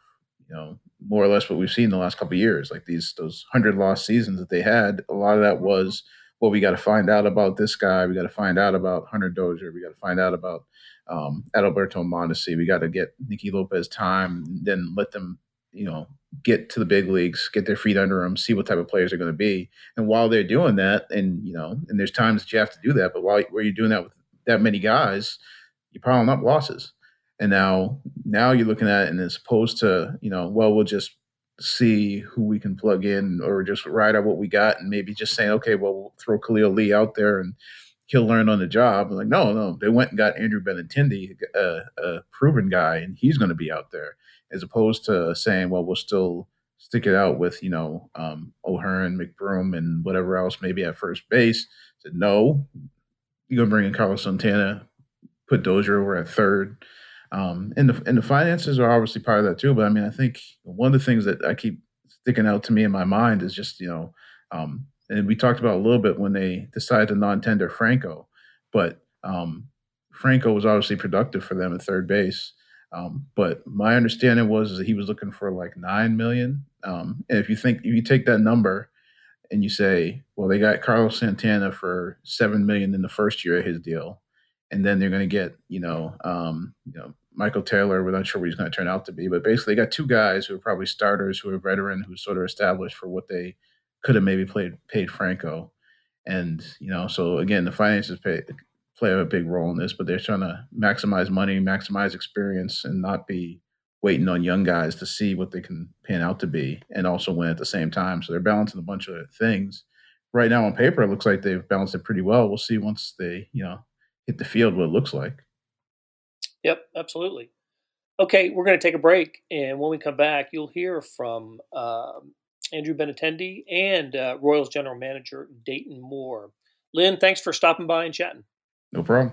you 0.49 0.55
know 0.55 0.79
more 1.05 1.25
or 1.25 1.29
less 1.29 1.49
what 1.51 1.59
we've 1.59 1.71
seen 1.71 1.91
the 1.91 1.97
last 1.97 2.19
couple 2.19 2.37
years, 2.37 2.71
like 2.71 2.85
these 2.87 3.15
those 3.19 3.45
hundred 3.53 3.75
lost 3.75 4.07
seasons 4.07 4.39
that 4.39 4.51
they 4.51 4.63
had. 4.63 5.03
A 5.09 5.15
lot 5.15 5.37
of 5.37 5.43
that 5.43 5.61
was 5.61 6.05
well, 6.41 6.51
we 6.51 6.61
got 6.61 6.71
to 6.71 6.77
find 6.77 7.11
out 7.11 7.27
about 7.27 7.57
this 7.57 7.77
guy. 7.77 8.07
We 8.07 8.15
got 8.15 8.23
to 8.23 8.29
find 8.29 8.59
out 8.59 8.75
about 8.75 9.09
Hunter 9.09 9.29
Dozier. 9.29 9.73
We 9.73 9.83
got 9.83 9.91
to 9.91 10.01
find 10.01 10.19
out 10.19 10.33
about 10.33 10.65
um, 11.09 11.45
Adalberto 11.55 11.97
Mondesi. 11.97 12.57
We 12.57 12.67
got 12.67 12.79
to 12.79 12.89
get 12.89 13.15
Nicky 13.29 13.51
Lopez 13.51 13.89
time, 13.89 14.45
then 14.63 14.95
let 14.97 15.11
them, 15.11 15.39
you 15.73 15.85
know, 15.85 16.07
get 16.43 16.71
to 16.71 16.79
the 16.79 16.87
big 16.87 17.09
leagues, 17.09 17.51
get 17.53 17.67
their 17.67 17.77
feet 17.77 17.99
under 17.99 18.23
them, 18.23 18.37
see 18.37 18.55
what 18.55 18.67
type 18.67 18.79
of 18.79 18.89
players 18.89 19.11
they're 19.11 19.19
going 19.19 19.31
to 19.31 19.37
be. 19.37 19.69
And 19.97 20.07
while 20.07 20.29
they're 20.29 20.45
doing 20.45 20.77
that, 20.77 21.07
and 21.11 21.47
you 21.47 21.53
know, 21.53 21.77
and 21.89 21.99
there's 21.99 22.11
times 22.11 22.43
that 22.43 22.53
you 22.53 22.59
have 22.59 22.71
to 22.71 22.79
do 22.83 22.93
that, 22.95 23.13
but 23.13 23.23
while 23.23 23.43
where 23.51 23.63
you're 23.63 23.73
doing 23.73 23.91
that 23.91 24.05
with 24.05 24.13
that 24.47 24.63
many 24.63 24.79
guys, 24.79 25.39
you're 25.93 26.01
piling 26.01 26.29
up 26.29 26.43
losses. 26.43 26.93
And 27.39 27.51
now, 27.51 28.01
now 28.25 28.53
you're 28.53 28.67
looking 28.67 28.89
at 28.89 29.05
it, 29.07 29.09
and 29.11 29.21
as 29.21 29.37
opposed 29.37 29.79
to, 29.79 30.19
you 30.21 30.31
know, 30.31 30.49
well, 30.49 30.75
we'll 30.75 30.85
just 30.85 31.17
see 31.61 32.21
who 32.21 32.43
we 32.43 32.59
can 32.59 32.77
plug 32.77 33.05
in 33.05 33.41
or 33.43 33.63
just 33.63 33.87
ride 33.87 34.17
out 34.17 34.25
what 34.25 34.39
we 34.39 34.49
got 34.49 34.81
and 34.81 34.89
maybe 34.89 35.15
just 35.15 35.35
saying, 35.35 35.51
okay, 35.51 35.75
well, 35.75 35.95
we'll 35.95 36.15
throw 36.19 36.39
Khalil 36.39 36.71
Lee 36.71 36.93
out 36.93 37.15
there 37.15 37.39
and 37.39 37.55
he'll 38.07 38.27
learn 38.27 38.49
on 38.49 38.59
the 38.59 38.67
job. 38.67 39.09
I'm 39.11 39.17
like, 39.17 39.27
no, 39.29 39.53
no, 39.53 39.79
they 39.81 39.89
went 39.89 40.11
and 40.11 40.19
got 40.19 40.39
Andrew 40.39 40.61
Benintendi, 40.63 41.37
a, 41.55 41.83
a 42.03 42.21
proven 42.33 42.69
guy, 42.69 42.97
and 42.97 43.17
he's 43.17 43.39
going 43.39 43.51
to 43.51 43.55
be 43.55 43.71
out 43.71 43.93
there, 43.93 44.17
as 44.51 44.63
opposed 44.63 45.05
to 45.05 45.35
saying, 45.35 45.71
well, 45.71 45.85
we'll 45.85 45.97
still 45.97 46.49
stick 46.79 47.07
it 47.07 47.15
out 47.15 47.39
with 47.39 47.63
you 47.63 47.71
know 47.71 48.11
um, 48.17 48.53
O'Hearn, 48.65 49.17
McBroom, 49.17 49.77
and 49.77 50.05
whatever 50.05 50.37
else 50.37 50.59
maybe 50.61 50.83
at 50.83 50.97
first 50.97 51.29
base. 51.29 51.67
I 51.71 52.09
said 52.09 52.15
no, 52.17 52.67
you're 53.49 53.59
going 53.59 53.69
to 53.69 53.75
bring 53.75 53.87
in 53.87 53.93
Carlos 53.93 54.25
Santana, 54.25 54.89
put 55.49 55.63
Dozier 55.63 56.01
over 56.01 56.17
at 56.17 56.29
third. 56.29 56.85
Um, 57.33 57.73
and 57.77 57.89
the 57.89 58.03
and 58.07 58.19
the 58.19 58.23
finances 58.23 58.79
are 58.79 58.91
obviously 58.91 59.23
part 59.23 59.39
of 59.41 59.45
that 59.45 59.59
too. 59.59 59.75
But 59.75 59.87
I 59.87 59.89
mean, 59.89 60.05
I 60.05 60.11
think 60.11 60.41
one 60.63 60.93
of 60.93 60.99
the 60.99 61.05
things 61.05 61.25
that 61.25 61.45
I 61.45 61.55
keep 61.55 61.81
sticking 62.09 62.47
out 62.47 62.65
to 62.65 62.73
me 62.73 62.83
in 62.83 62.91
my 62.91 63.05
mind 63.05 63.43
is 63.43 63.55
just 63.55 63.81
you 63.81 63.89
know 63.89 64.13
um, 64.53 64.87
and 65.09 65.27
we 65.27 65.37
talked 65.37 65.61
about 65.61 65.77
a 65.77 65.83
little 65.83 65.99
bit 65.99 66.19
when 66.19 66.33
they 66.33 66.69
decided 66.73 67.09
to 67.09 67.15
non-tender 67.15 67.69
Franco, 67.69 68.29
but 68.73 69.01
um, 69.25 69.69
Franco 70.13 70.53
was 70.53 70.65
obviously 70.65 70.97
productive 70.97 71.45
for 71.45 71.55
them 71.55 71.75
at 71.75 71.83
third 71.83 72.07
base. 72.07 72.53
Um, 72.93 73.27
but 73.37 73.65
my 73.67 73.95
understanding 73.95 74.49
was 74.49 74.77
that 74.77 74.87
he 74.87 74.95
was 74.95 75.09
looking 75.09 75.31
for 75.31 75.53
like 75.53 75.77
nine 75.77 76.17
million. 76.17 76.65
Um, 76.83 77.25
and 77.29 77.39
if 77.39 77.49
you 77.49 77.57
think 77.57 77.79
if 77.79 77.95
you 77.95 78.03
take 78.03 78.27
that 78.27 78.39
number 78.39 78.91
and 79.51 79.63
you 79.63 79.69
say, 79.69 80.23
well, 80.37 80.49
they 80.49 80.59
got 80.59 80.83
Carlos 80.83 81.19
Santana 81.19 81.73
for 81.73 82.19
seven 82.25 82.67
million 82.67 82.95
in 82.95 83.03
the 83.03 83.09
first 83.09 83.45
year 83.45 83.59
of 83.59 83.65
his 83.65 83.81
deal, 83.81 84.21
and 84.71 84.85
then 84.85 84.99
they're 84.99 85.11
going 85.11 85.21
to 85.21 85.27
get 85.27 85.57
you 85.69 85.81
know 85.81 86.15
um, 86.25 86.75
you 86.85 86.99
know 86.99 87.15
Michael 87.35 87.63
Taylor. 87.63 88.03
We're 88.03 88.11
not 88.11 88.27
sure 88.27 88.41
what 88.41 88.49
he's 88.49 88.57
going 88.57 88.71
to 88.71 88.77
turn 88.77 88.89
out 88.89 89.05
to 89.07 89.13
be, 89.13 89.29
but 89.29 89.45
basically, 89.45 89.75
they 89.75 89.83
got 89.83 89.91
two 89.91 90.07
guys 90.07 90.47
who 90.47 90.55
are 90.55 90.61
probably 90.61 90.87
starters, 90.87 91.39
who 91.39 91.51
are 91.51 91.59
veteran, 91.59 92.05
who 92.07 92.17
sort 92.17 92.39
of 92.39 92.45
established 92.45 92.97
for 92.97 93.09
what 93.09 93.29
they 93.29 93.57
could 94.03 94.15
have 94.15 94.25
maybe 94.25 94.45
played 94.45 94.79
paid 94.89 95.11
Franco, 95.11 95.73
and 96.27 96.65
you 96.81 96.91
know, 96.91 97.07
so 97.07 97.39
again, 97.39 97.65
the 97.65 97.73
finances 97.73 98.19
pay, 98.19 98.43
play 98.99 99.13
a 99.13 99.25
big 99.25 99.47
role 99.47 99.71
in 99.71 99.79
this, 99.79 99.93
but 99.93 100.07
they're 100.07 100.19
trying 100.19 100.41
to 100.41 100.67
maximize 100.79 101.31
money, 101.31 101.59
maximize 101.59 102.15
experience, 102.15 102.85
and 102.85 103.01
not 103.01 103.27
be 103.27 103.61
waiting 104.03 104.29
on 104.29 104.43
young 104.43 104.65
guys 104.65 104.95
to 104.97 105.07
see 105.07 105.35
what 105.35 105.51
they 105.51 105.61
can 105.61 105.89
pan 106.07 106.23
out 106.23 106.41
to 106.41 106.47
be, 106.47 106.83
and 106.91 107.07
also 107.07 107.33
win 107.33 107.51
at 107.51 107.59
the 107.59 107.67
same 107.67 107.91
time. 107.91 108.23
So 108.23 108.33
they're 108.33 108.41
balancing 108.41 108.79
a 108.79 108.83
bunch 108.83 109.09
of 109.09 109.17
things. 109.39 109.85
Right 110.33 110.51
now, 110.51 110.65
on 110.65 110.75
paper, 110.75 111.03
it 111.03 111.09
looks 111.09 111.27
like 111.27 111.43
they've 111.43 111.67
balanced 111.69 111.95
it 111.95 112.05
pretty 112.05 112.21
well. 112.23 112.49
We'll 112.49 112.57
see 112.59 112.79
once 112.79 113.15
they, 113.19 113.49
you 113.53 113.65
know, 113.65 113.81
hit 114.27 114.39
the 114.39 114.45
field 114.45 114.75
what 114.75 114.85
it 114.85 114.93
looks 114.93 115.13
like. 115.13 115.43
Yep, 116.63 116.83
absolutely. 116.97 117.51
Okay, 118.19 118.51
we're 118.51 118.65
going 118.65 118.79
to 118.79 118.87
take 118.87 118.95
a 118.95 118.99
break, 118.99 119.43
and 119.51 119.79
when 119.79 119.91
we 119.91 119.99
come 119.99 120.17
back, 120.17 120.51
you'll 120.53 120.69
hear 120.69 121.01
from 121.01 121.59
um, 121.75 122.35
Andrew 122.73 122.95
Benintendi, 122.95 123.65
and 123.71 124.15
uh, 124.15 124.37
Royals 124.41 124.69
general 124.69 124.95
manager 124.95 125.49
Dayton 125.65 126.01
Moore. 126.01 126.51
Lynn, 126.93 127.17
thanks 127.17 127.41
for 127.41 127.53
stopping 127.53 127.87
by 127.87 128.05
and 128.05 128.15
chatting. 128.15 128.45
No 128.93 129.03
problem. 129.03 129.33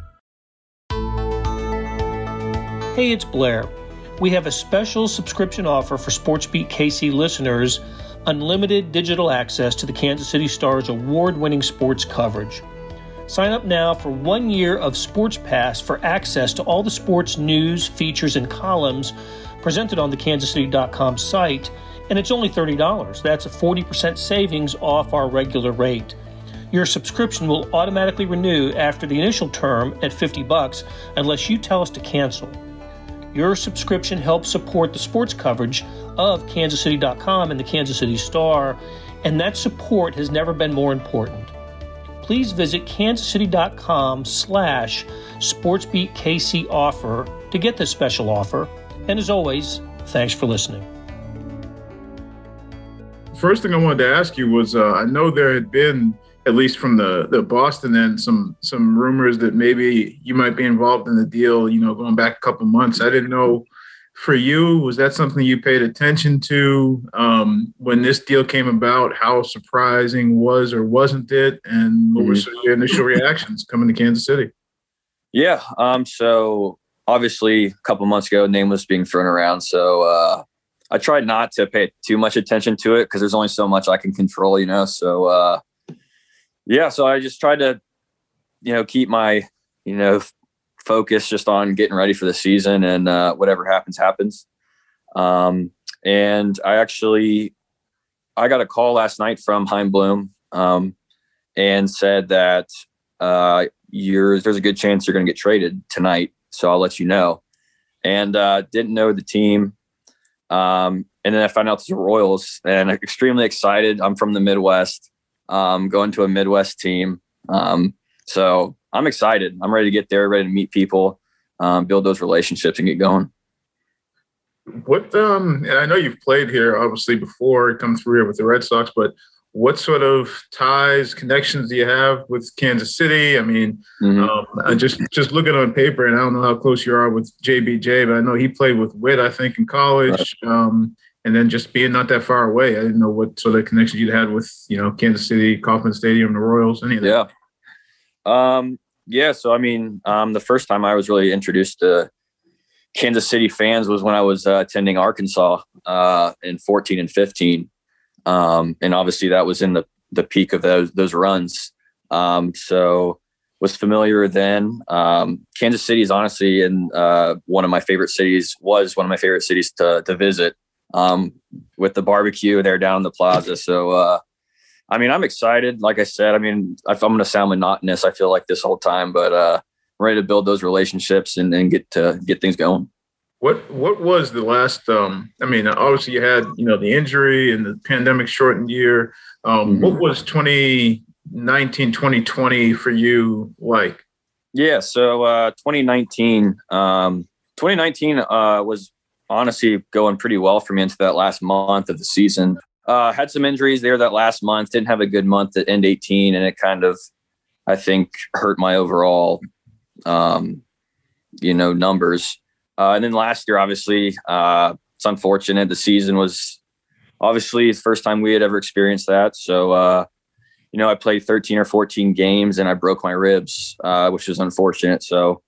Hey, 2.93 3.13
it's 3.13 3.23
Blair. 3.23 3.69
We 4.19 4.31
have 4.31 4.47
a 4.47 4.51
special 4.51 5.07
subscription 5.07 5.65
offer 5.65 5.97
for 5.97 6.11
SportsBeat 6.11 6.69
KC 6.69 7.13
listeners 7.13 7.79
unlimited 8.27 8.91
digital 8.91 9.31
access 9.31 9.75
to 9.75 9.85
the 9.85 9.93
Kansas 9.93 10.27
City 10.27 10.49
Stars 10.49 10.89
award 10.89 11.37
winning 11.37 11.61
sports 11.61 12.03
coverage. 12.03 12.61
Sign 13.27 13.53
up 13.53 13.63
now 13.63 13.93
for 13.93 14.09
one 14.09 14.49
year 14.49 14.77
of 14.77 14.97
Sports 14.97 15.37
Pass 15.37 15.79
for 15.79 16.03
access 16.03 16.51
to 16.55 16.63
all 16.63 16.83
the 16.83 16.91
sports 16.91 17.37
news, 17.37 17.87
features, 17.87 18.35
and 18.35 18.49
columns 18.49 19.13
presented 19.61 19.97
on 19.97 20.09
the 20.09 20.17
kansascity.com 20.17 21.17
site, 21.17 21.71
and 22.09 22.19
it's 22.19 22.29
only 22.29 22.49
$30. 22.49 23.21
That's 23.21 23.45
a 23.45 23.49
40% 23.49 24.17
savings 24.17 24.75
off 24.81 25.13
our 25.13 25.29
regular 25.29 25.71
rate. 25.71 26.13
Your 26.73 26.85
subscription 26.85 27.47
will 27.47 27.73
automatically 27.73 28.25
renew 28.25 28.73
after 28.73 29.07
the 29.07 29.17
initial 29.17 29.47
term 29.47 29.97
at 30.01 30.11
50 30.11 30.43
bucks 30.43 30.83
unless 31.15 31.49
you 31.49 31.57
tell 31.57 31.81
us 31.81 31.89
to 31.91 32.01
cancel. 32.01 32.51
Your 33.33 33.55
subscription 33.55 34.17
helps 34.17 34.49
support 34.49 34.93
the 34.93 34.99
sports 34.99 35.33
coverage 35.33 35.83
of 36.17 36.43
kansascity.com 36.47 37.51
and 37.51 37.59
the 37.59 37.63
Kansas 37.63 37.97
City 37.97 38.17
Star, 38.17 38.77
and 39.23 39.39
that 39.39 39.55
support 39.55 40.15
has 40.15 40.29
never 40.29 40.53
been 40.53 40.73
more 40.73 40.91
important 40.91 41.47
please 42.31 42.53
visit 42.53 42.85
kansascity.com 42.85 44.23
slash 44.23 45.05
sportsbeatkc 45.39 46.65
offer 46.69 47.27
to 47.51 47.57
get 47.57 47.75
this 47.75 47.89
special 47.89 48.29
offer. 48.29 48.69
And 49.09 49.19
as 49.19 49.29
always, 49.29 49.81
thanks 50.05 50.33
for 50.33 50.45
listening. 50.45 50.81
First 53.35 53.63
thing 53.63 53.73
I 53.73 53.77
wanted 53.77 53.97
to 53.97 54.15
ask 54.15 54.37
you 54.37 54.49
was 54.49 54.75
uh, 54.75 54.93
I 54.93 55.03
know 55.03 55.29
there 55.29 55.53
had 55.53 55.71
been 55.71 56.17
at 56.45 56.55
least 56.55 56.79
from 56.79 56.97
the 56.97 57.27
the 57.29 57.41
Boston 57.41 57.95
end 57.95 58.19
some 58.19 58.55
some 58.61 58.97
rumors 58.97 59.37
that 59.39 59.53
maybe 59.53 60.19
you 60.23 60.33
might 60.33 60.55
be 60.55 60.65
involved 60.65 61.07
in 61.07 61.15
the 61.15 61.25
deal, 61.25 61.69
you 61.69 61.79
know, 61.79 61.93
going 61.93 62.15
back 62.15 62.37
a 62.37 62.39
couple 62.39 62.65
months. 62.65 63.01
I 63.01 63.09
didn't 63.09 63.29
know 63.29 63.65
for 64.13 64.35
you 64.35 64.77
was 64.79 64.97
that 64.97 65.13
something 65.13 65.45
you 65.45 65.59
paid 65.59 65.81
attention 65.81 66.39
to 66.39 67.03
um, 67.13 67.73
when 67.77 68.01
this 68.01 68.19
deal 68.19 68.43
came 68.43 68.67
about? 68.67 69.15
How 69.15 69.41
surprising 69.41 70.39
was 70.39 70.73
or 70.73 70.83
wasn't 70.83 71.31
it? 71.31 71.59
And 71.65 72.13
what 72.13 72.25
were 72.25 72.33
mm-hmm. 72.33 72.59
your 72.63 72.73
initial 72.73 73.05
reactions 73.05 73.63
coming 73.63 73.87
to 73.87 73.93
kansas 73.93 74.25
city? 74.25 74.49
Yeah 75.31 75.61
um, 75.77 76.05
so 76.05 76.77
obviously 77.07 77.67
a 77.67 77.73
couple 77.83 78.05
months 78.05 78.27
ago 78.27 78.47
name 78.47 78.69
was 78.69 78.85
being 78.85 79.05
thrown 79.05 79.25
around. 79.25 79.61
So 79.61 80.01
uh, 80.01 80.43
i 80.89 80.97
tried 80.97 81.25
not 81.25 81.51
to 81.53 81.65
pay 81.67 81.91
too 82.05 82.17
much 82.17 82.35
attention 82.35 82.75
to 82.77 82.95
it 82.95 83.05
because 83.05 83.21
there's 83.21 83.33
only 83.33 83.47
so 83.47 83.65
much 83.67 83.87
i 83.87 83.95
can 83.95 84.13
control 84.13 84.59
you 84.59 84.65
know? 84.65 84.85
So 84.85 85.25
uh, 85.25 85.59
yeah 86.71 86.89
so 86.89 87.05
i 87.05 87.19
just 87.19 87.39
tried 87.39 87.59
to 87.59 87.79
you 88.61 88.73
know 88.73 88.83
keep 88.83 89.09
my 89.09 89.43
you 89.85 89.95
know 89.95 90.21
focus 90.85 91.27
just 91.29 91.47
on 91.47 91.75
getting 91.75 91.95
ready 91.95 92.13
for 92.13 92.25
the 92.25 92.33
season 92.33 92.83
and 92.83 93.07
uh, 93.07 93.35
whatever 93.35 93.65
happens, 93.65 93.97
happens. 93.97 94.45
Um, 95.15 95.71
and 96.03 96.59
I 96.65 96.77
actually, 96.77 97.53
I 98.35 98.47
got 98.47 98.61
a 98.61 98.65
call 98.65 98.93
last 98.93 99.19
night 99.19 99.39
from 99.39 99.65
Chaim 99.65 99.91
Bloom 99.91 100.31
um, 100.51 100.95
and 101.55 101.89
said 101.89 102.29
that 102.29 102.69
uh, 103.19 103.65
you're, 103.89 104.39
there's 104.39 104.55
a 104.55 104.61
good 104.61 104.77
chance 104.77 105.05
you're 105.05 105.13
going 105.13 105.25
to 105.25 105.31
get 105.31 105.37
traded 105.37 105.81
tonight. 105.89 106.31
So 106.51 106.71
I'll 106.71 106.79
let 106.79 106.99
you 106.99 107.05
know. 107.05 107.43
And 108.03 108.35
uh, 108.35 108.63
didn't 108.71 108.93
know 108.93 109.13
the 109.13 109.21
team. 109.21 109.73
Um, 110.49 111.05
and 111.23 111.35
then 111.35 111.43
I 111.43 111.47
found 111.47 111.69
out 111.69 111.79
it's 111.79 111.87
the 111.87 111.95
Royals 111.95 112.59
and 112.65 112.89
extremely 112.89 113.45
excited. 113.45 114.01
I'm 114.01 114.15
from 114.15 114.33
the 114.33 114.39
Midwest, 114.39 115.10
um, 115.49 115.89
going 115.89 116.11
to 116.13 116.23
a 116.23 116.27
Midwest 116.27 116.79
team. 116.79 117.21
Um, 117.49 117.93
so 118.25 118.75
I'm 118.93 119.07
excited. 119.07 119.57
I'm 119.61 119.73
ready 119.73 119.87
to 119.87 119.91
get 119.91 120.09
there, 120.09 120.27
ready 120.29 120.45
to 120.45 120.49
meet 120.49 120.71
people, 120.71 121.19
um, 121.59 121.85
build 121.85 122.05
those 122.05 122.21
relationships, 122.21 122.79
and 122.79 122.87
get 122.87 122.95
going. 122.95 123.31
What 124.85 125.13
um, 125.15 125.63
and 125.67 125.79
I 125.79 125.85
know 125.85 125.95
you've 125.95 126.19
played 126.19 126.49
here 126.49 126.77
obviously 126.77 127.15
before, 127.15 127.75
come 127.75 127.95
through 127.95 128.19
here 128.19 128.27
with 128.27 128.37
the 128.37 128.45
Red 128.45 128.63
Sox, 128.63 128.91
but 128.95 129.11
what 129.53 129.77
sort 129.77 130.01
of 130.01 130.43
ties, 130.53 131.13
connections 131.13 131.69
do 131.69 131.75
you 131.75 131.87
have 131.87 132.23
with 132.29 132.49
Kansas 132.55 132.95
City? 132.95 133.37
I 133.37 133.41
mean, 133.41 133.83
mm-hmm. 134.01 134.59
um, 134.59 134.77
just 134.77 135.01
just 135.11 135.31
looking 135.31 135.55
on 135.55 135.73
paper, 135.73 136.05
and 136.05 136.15
I 136.15 136.19
don't 136.19 136.33
know 136.33 136.41
how 136.41 136.55
close 136.55 136.85
you 136.85 136.95
are 136.95 137.09
with 137.09 137.31
JBJ, 137.43 138.07
but 138.07 138.15
I 138.15 138.21
know 138.21 138.35
he 138.35 138.47
played 138.47 138.77
with 138.77 138.93
Whit, 138.95 139.19
I 139.19 139.29
think, 139.29 139.57
in 139.57 139.65
college. 139.65 140.35
Right. 140.43 140.51
Um, 140.51 140.95
and 141.23 141.35
then 141.35 141.49
just 141.49 141.73
being 141.73 141.91
not 141.91 142.07
that 142.07 142.23
far 142.23 142.49
away, 142.49 142.77
I 142.77 142.81
didn't 142.81 142.99
know 142.99 143.09
what 143.09 143.39
sort 143.39 143.59
of 143.59 143.65
connections 143.65 144.01
you'd 144.01 144.13
had 144.13 144.31
with, 144.31 144.51
you 144.69 144.77
know, 144.77 144.91
Kansas 144.91 145.27
City, 145.27 145.57
Kauffman 145.57 145.93
Stadium, 145.93 146.33
the 146.33 146.39
Royals, 146.39 146.83
any 146.83 146.97
of 146.97 147.03
that. 147.03 147.31
Yeah. 148.25 148.55
Um, 148.57 148.79
yeah, 149.05 149.31
so 149.31 149.53
I 149.53 149.57
mean, 149.57 150.01
um, 150.05 150.33
the 150.33 150.39
first 150.39 150.67
time 150.67 150.85
I 150.85 150.95
was 150.95 151.09
really 151.09 151.31
introduced 151.31 151.79
to 151.79 152.09
Kansas 152.95 153.27
City 153.27 153.49
fans 153.49 153.87
was 153.87 154.03
when 154.03 154.15
I 154.15 154.21
was 154.21 154.47
uh, 154.47 154.59
attending 154.59 154.97
Arkansas 154.97 155.61
uh, 155.85 156.33
in 156.43 156.57
14 156.57 156.99
and 156.99 157.09
15, 157.09 157.69
um, 158.25 158.75
and 158.81 158.93
obviously 158.93 159.27
that 159.29 159.45
was 159.45 159.61
in 159.61 159.73
the 159.73 159.85
the 160.11 160.23
peak 160.23 160.53
of 160.53 160.61
those 160.61 160.91
those 160.91 161.13
runs. 161.13 161.71
Um, 162.09 162.53
so 162.53 163.19
was 163.59 163.75
familiar 163.75 164.27
then. 164.27 164.81
Um, 164.87 165.45
Kansas 165.57 165.83
City 165.83 166.01
is 166.01 166.11
honestly 166.11 166.61
in 166.61 166.89
uh, 166.93 167.35
one 167.45 167.63
of 167.63 167.69
my 167.69 167.79
favorite 167.79 168.09
cities. 168.09 168.55
Was 168.59 168.97
one 168.97 169.05
of 169.05 169.09
my 169.09 169.17
favorite 169.17 169.43
cities 169.43 169.71
to 169.73 170.03
to 170.05 170.15
visit 170.15 170.55
um, 170.93 171.33
with 171.77 171.93
the 171.93 172.01
barbecue 172.01 172.61
there 172.61 172.77
down 172.77 172.97
in 172.97 173.03
the 173.03 173.11
plaza. 173.11 173.55
So 173.55 173.91
uh, 173.91 174.19
I 174.91 174.97
mean, 174.97 175.09
I'm 175.09 175.23
excited. 175.23 175.81
Like 175.81 175.99
I 175.99 176.03
said, 176.03 176.35
I 176.35 176.37
mean, 176.37 176.75
if 176.87 177.01
I'm 177.01 177.11
going 177.11 177.19
to 177.19 177.25
sound 177.25 177.49
monotonous, 177.49 178.03
I 178.03 178.11
feel 178.11 178.29
like 178.29 178.47
this 178.47 178.61
whole 178.61 178.77
time, 178.77 179.13
but 179.13 179.31
uh, 179.31 179.61
I'm 179.99 180.03
ready 180.03 180.19
to 180.19 180.27
build 180.27 180.45
those 180.45 180.63
relationships 180.63 181.37
and, 181.37 181.53
and 181.53 181.71
get 181.71 181.89
to 181.91 182.19
get 182.25 182.41
things 182.41 182.57
going. 182.57 182.89
What 183.39 183.71
what 183.71 184.01
was 184.01 184.33
the 184.33 184.41
last? 184.41 184.87
Um, 184.89 185.33
I 185.41 185.45
mean, 185.45 185.65
obviously 185.65 186.13
you 186.13 186.21
had 186.21 186.45
you 186.57 186.65
know 186.65 186.77
the 186.77 186.93
injury 186.93 187.53
and 187.53 187.65
the 187.65 187.79
pandemic 187.85 188.27
shortened 188.27 188.69
year. 188.69 189.13
Um, 189.45 189.75
mm-hmm. 189.75 189.83
What 189.83 189.99
was 189.99 190.21
2019, 190.23 191.91
2020 191.91 192.73
for 192.73 192.91
you 192.91 193.55
like? 193.59 194.03
Yeah, 194.53 194.79
so 194.79 195.23
uh, 195.23 195.51
2019, 195.51 196.57
um, 196.69 197.27
2019 197.55 198.19
uh, 198.19 198.61
was 198.63 198.91
honestly 199.31 199.81
going 199.91 200.17
pretty 200.17 200.37
well 200.37 200.59
for 200.59 200.73
me 200.73 200.81
into 200.81 200.97
that 200.99 201.15
last 201.15 201.41
month 201.41 201.89
of 201.89 201.97
the 201.97 202.05
season. 202.05 202.57
Uh, 202.85 203.13
had 203.13 203.31
some 203.31 203.45
injuries 203.45 203.81
there 203.81 203.97
that 203.97 204.11
last 204.11 204.43
month. 204.43 204.71
Didn't 204.71 204.87
have 204.87 204.99
a 204.99 205.07
good 205.07 205.25
month 205.25 205.55
at 205.55 205.69
end 205.69 205.85
18, 205.85 206.35
and 206.35 206.45
it 206.45 206.57
kind 206.57 206.83
of, 206.83 206.99
I 207.65 207.75
think, 207.77 208.11
hurt 208.33 208.59
my 208.59 208.75
overall, 208.75 209.41
um, 210.05 210.63
you 211.41 211.53
know, 211.53 211.71
numbers. 211.73 212.37
Uh, 212.77 212.93
and 212.93 213.03
then 213.03 213.13
last 213.13 213.47
year, 213.47 213.57
obviously, 213.57 214.17
uh, 214.27 214.73
it's 214.97 215.05
unfortunate. 215.05 215.69
The 215.69 215.75
season 215.75 216.17
was 216.17 216.59
obviously 217.21 217.71
the 217.71 217.77
first 217.77 218.03
time 218.03 218.21
we 218.21 218.33
had 218.33 218.41
ever 218.41 218.57
experienced 218.57 219.07
that. 219.07 219.35
So, 219.37 219.71
uh, 219.71 220.05
you 220.71 220.77
know, 220.77 220.89
I 220.89 220.95
played 220.95 221.23
13 221.23 221.57
or 221.57 221.65
14 221.65 222.13
games 222.13 222.57
and 222.57 222.67
I 222.67 222.73
broke 222.73 223.03
my 223.03 223.11
ribs, 223.11 223.75
uh, 223.83 224.09
which 224.09 224.27
is 224.27 224.39
unfortunate. 224.39 225.03
So, 225.03 225.41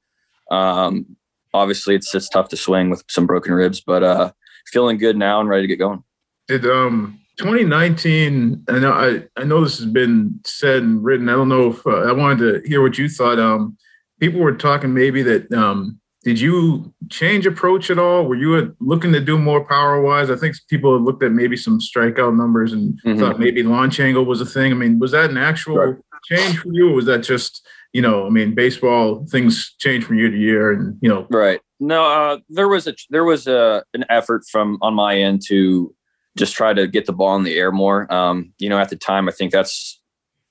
um, 0.51 1.17
obviously, 1.53 1.95
it's 1.95 2.13
it's 2.13 2.29
tough 2.29 2.49
to 2.49 2.57
swing 2.57 2.89
with 2.89 3.03
some 3.09 3.25
broken 3.25 3.53
ribs, 3.53 3.81
but 3.81 4.03
uh, 4.03 4.31
feeling 4.67 4.97
good 4.97 5.17
now 5.17 5.39
and 5.39 5.49
ready 5.49 5.63
to 5.63 5.67
get 5.67 5.79
going. 5.79 6.03
Did 6.47 6.65
um 6.65 7.19
2019, 7.37 8.65
I 8.67 8.79
know 8.79 8.91
I, 8.91 9.41
I 9.41 9.43
know 9.43 9.63
this 9.63 9.77
has 9.79 9.87
been 9.87 10.39
said 10.45 10.83
and 10.83 11.03
written. 11.03 11.29
I 11.29 11.33
don't 11.33 11.49
know 11.49 11.71
if 11.71 11.85
uh, 11.85 12.03
I 12.03 12.11
wanted 12.11 12.63
to 12.63 12.69
hear 12.69 12.81
what 12.81 12.97
you 12.97 13.09
thought. 13.09 13.39
Um, 13.39 13.77
people 14.19 14.39
were 14.39 14.55
talking 14.55 14.93
maybe 14.93 15.23
that 15.23 15.51
um, 15.51 15.99
did 16.23 16.39
you 16.39 16.93
change 17.09 17.45
approach 17.45 17.89
at 17.89 17.99
all? 17.99 18.25
Were 18.25 18.35
you 18.35 18.75
looking 18.79 19.11
to 19.13 19.19
do 19.19 19.37
more 19.37 19.65
power 19.65 20.01
wise? 20.01 20.29
I 20.29 20.35
think 20.35 20.55
people 20.69 20.93
had 20.93 21.03
looked 21.03 21.23
at 21.23 21.31
maybe 21.31 21.57
some 21.57 21.79
strikeout 21.79 22.35
numbers 22.35 22.71
and 22.71 22.99
mm-hmm. 23.03 23.19
thought 23.19 23.39
maybe 23.39 23.63
launch 23.63 23.99
angle 23.99 24.25
was 24.25 24.39
a 24.39 24.45
thing. 24.45 24.71
I 24.71 24.75
mean, 24.75 24.99
was 24.99 25.11
that 25.11 25.31
an 25.31 25.37
actual 25.37 25.75
right. 25.75 25.95
Change 26.25 26.59
for 26.59 26.71
you, 26.71 26.89
was 26.89 27.05
that 27.05 27.19
just 27.19 27.65
you 27.93 28.01
know? 28.01 28.25
I 28.25 28.29
mean, 28.29 28.55
baseball 28.55 29.25
things 29.29 29.75
change 29.79 30.03
from 30.05 30.17
year 30.17 30.29
to 30.29 30.37
year, 30.37 30.71
and 30.71 30.97
you 31.01 31.09
know, 31.09 31.27
right? 31.29 31.59
No, 31.79 32.03
uh, 32.05 32.37
there 32.49 32.67
was 32.67 32.87
a 32.87 32.95
there 33.09 33.23
was 33.23 33.47
a 33.47 33.83
an 33.93 34.05
effort 34.09 34.43
from 34.51 34.77
on 34.81 34.93
my 34.93 35.17
end 35.17 35.41
to 35.47 35.93
just 36.37 36.55
try 36.55 36.73
to 36.73 36.87
get 36.87 37.05
the 37.05 37.13
ball 37.13 37.35
in 37.35 37.43
the 37.43 37.57
air 37.57 37.71
more. 37.71 38.11
Um, 38.13 38.53
you 38.57 38.69
know, 38.69 38.79
at 38.79 38.89
the 38.89 38.95
time, 38.95 39.27
I 39.27 39.31
think 39.31 39.51
that's 39.51 40.01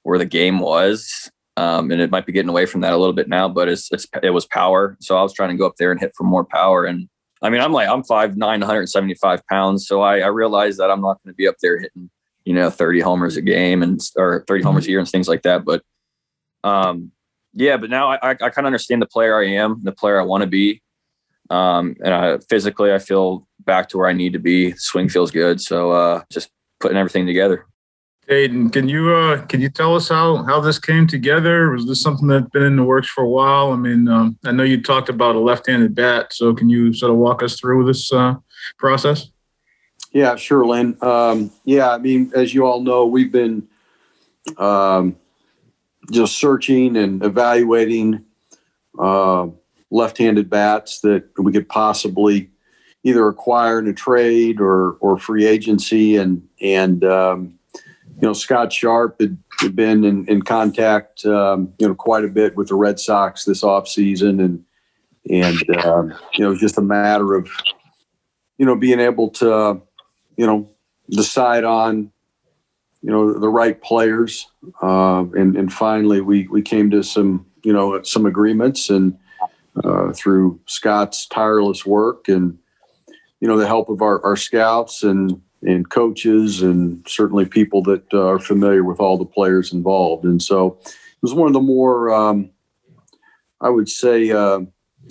where 0.03 0.19
the 0.19 0.27
game 0.27 0.59
was. 0.59 1.31
Um, 1.57 1.91
and 1.91 2.01
it 2.01 2.11
might 2.11 2.27
be 2.27 2.33
getting 2.33 2.49
away 2.49 2.67
from 2.67 2.81
that 2.81 2.93
a 2.93 2.97
little 2.97 3.13
bit 3.13 3.29
now, 3.29 3.49
but 3.49 3.69
it's, 3.69 3.93
it's, 3.93 4.07
it 4.23 4.31
was 4.31 4.47
power. 4.47 4.97
So 5.01 5.17
I 5.17 5.23
was 5.23 5.35
trying 5.35 5.51
to 5.51 5.57
go 5.57 5.67
up 5.67 5.77
there 5.79 5.91
and 5.91 6.01
hit 6.01 6.13
for 6.17 6.25
more 6.25 6.45
power. 6.45 6.87
And 6.87 7.09
I 7.43 7.51
mean, 7.51 7.61
I'm 7.61 7.73
like, 7.73 7.89
I'm 7.89 8.05
five, 8.05 8.37
nine, 8.37 8.61
175 8.61 9.47
pounds. 9.47 9.87
So 9.87 10.01
I, 10.01 10.21
I 10.21 10.29
realized 10.29 10.79
that 10.79 10.91
I'm 10.91 11.03
not 11.03 11.23
going 11.23 11.33
to 11.33 11.37
be 11.37 11.47
up 11.47 11.57
there 11.61 11.79
hitting, 11.79 12.11
you 12.45 12.55
know, 12.55 12.71
30 12.71 13.01
homers 13.01 13.37
a 13.37 13.43
game 13.43 13.83
and, 13.83 14.01
or 14.17 14.45
30 14.49 14.63
homers 14.63 14.87
a 14.87 14.91
year 14.91 14.99
and 14.99 15.09
things 15.09 15.29
like 15.29 15.43
that. 15.43 15.65
But, 15.65 15.83
um, 16.65 17.13
yeah, 17.55 17.77
but 17.77 17.91
now 17.91 18.11
I, 18.11 18.17
I, 18.23 18.31
I 18.31 18.51
kind 18.51 18.59
of 18.59 18.67
understand 18.67 19.03
the 19.03 19.07
player 19.07 19.39
I 19.39 19.49
am, 19.49 19.81
the 19.83 19.93
player 19.93 20.21
I 20.21 20.25
want 20.25 20.43
to 20.43 20.47
be. 20.47 20.83
Um, 21.51 21.97
and 22.03 22.15
I, 22.15 22.39
physically, 22.49 22.93
I 22.93 22.99
feel 22.99 23.47
back 23.61 23.89
to 23.91 23.99
where 23.99 24.09
I 24.09 24.13
need 24.13 24.33
to 24.33 24.39
be. 24.39 24.73
Swing 24.73 25.09
feels 25.09 25.31
good, 25.31 25.61
so 25.61 25.91
uh, 25.93 26.23
just 26.31 26.51
putting 26.81 26.97
everything 26.97 27.27
together. 27.27 27.67
Dayton, 28.29 28.71
can 28.71 28.89
you 28.89 29.13
uh, 29.13 29.45
can 29.47 29.61
you 29.61 29.69
tell 29.69 29.97
us 29.97 30.09
how 30.09 30.45
how 30.45 30.61
this 30.61 30.79
came 30.79 31.07
together? 31.07 31.71
Was 31.71 31.87
this 31.87 32.01
something 32.01 32.29
that's 32.29 32.49
been 32.51 32.63
in 32.63 32.77
the 32.77 32.85
works 32.85 33.09
for 33.09 33.25
a 33.25 33.29
while? 33.29 33.73
I 33.73 33.77
mean, 33.77 34.09
um, 34.09 34.39
I 34.45 34.53
know 34.53 34.63
you 34.63 34.81
talked 34.81 35.09
about 35.09 35.35
a 35.35 35.41
left-handed 35.41 35.95
bat, 35.95 36.33
so 36.33 36.55
can 36.55 36.71
you 36.71 36.95
sort 36.95 37.11
of 37.11 37.19
walk 37.19 37.43
us 37.43 37.59
through 37.59 37.85
this 37.85 38.13
uh, 38.13 38.37
process? 38.79 39.31
Yeah, 40.13 40.37
sure, 40.37 40.67
Lynn. 40.67 40.97
Um, 41.01 41.51
yeah, 41.65 41.91
I 41.91 41.99
mean, 41.99 42.33
as 42.35 42.53
you 42.53 42.67
all 42.67 42.83
know, 42.83 43.07
we've 43.07 43.33
been 43.33 43.67
um, 44.59 45.17
just 46.11 46.37
searching 46.37 46.97
and 46.97 47.25
evaluating 47.25 48.25
uh, 48.99 49.47
left-handed 49.91 50.51
bats 50.51 51.01
that 51.01 51.25
we 51.39 51.53
could 51.53 51.69
possibly 51.69 52.51
either 53.05 53.27
acquire 53.29 53.79
in 53.79 53.89
a 53.89 53.93
trade 53.93 54.61
or 54.61 54.93
or 55.01 55.19
free 55.19 55.47
agency 55.47 56.17
and 56.17 56.47
and 56.61 57.05
um, 57.05 57.59
you 57.75 58.23
know 58.23 58.33
Scott 58.33 58.73
Sharp 58.73 59.17
had, 59.21 59.37
had 59.61 59.75
been 59.75 60.05
in, 60.05 60.27
in 60.27 60.43
contact 60.43 61.25
um, 61.25 61.73
you 61.79 61.89
know 61.89 61.95
quite 61.95 62.25
a 62.25 62.29
bit 62.29 62.57
with 62.57 62.69
the 62.69 62.75
Red 62.75 63.01
Sox 63.01 63.45
this 63.45 63.63
offseason 63.63 64.45
and 64.45 64.65
and 65.31 65.85
um, 65.85 66.15
you 66.35 66.45
know 66.45 66.57
just 66.57 66.79
a 66.79 66.83
matter 66.83 67.35
of 67.35 67.49
you 68.59 68.67
know 68.67 68.77
being 68.77 69.01
able 69.01 69.29
to 69.31 69.81
you 70.37 70.47
know 70.47 70.69
decide 71.11 71.65
on 71.65 72.13
you 73.03 73.11
know, 73.11 73.33
the 73.33 73.49
right 73.49 73.83
players, 73.83 74.47
uh, 74.81 75.25
and 75.35 75.57
and 75.57 75.73
finally 75.73 76.21
we 76.21 76.47
we 76.47 76.63
came 76.63 76.89
to 76.91 77.03
some 77.03 77.45
you 77.65 77.73
know 77.73 78.01
some 78.03 78.27
agreements 78.27 78.91
and 78.91 79.19
uh, 79.83 80.13
through 80.13 80.61
Scott's 80.67 81.27
tireless 81.27 81.85
work 81.85 82.29
and 82.29 82.57
you 83.41 83.49
know 83.49 83.57
the 83.57 83.67
help 83.67 83.89
of 83.89 84.03
our, 84.03 84.25
our 84.25 84.37
scouts 84.37 85.03
and 85.03 85.41
and 85.63 85.91
coaches 85.91 86.63
and 86.63 87.05
certainly 87.09 87.45
people 87.45 87.83
that 87.83 88.05
uh, 88.15 88.25
are 88.25 88.39
familiar 88.39 88.85
with 88.85 89.01
all 89.01 89.19
the 89.19 89.25
players 89.25 89.73
involved. 89.73 90.25
And 90.25 90.41
so 90.41 90.79
it 90.85 91.23
was 91.23 91.35
one 91.35 91.47
of 91.47 91.53
the 91.53 91.61
more, 91.61 92.13
um, 92.13 92.51
I 93.61 93.69
would 93.69 93.89
say, 93.89 94.31
uh, 94.31 94.61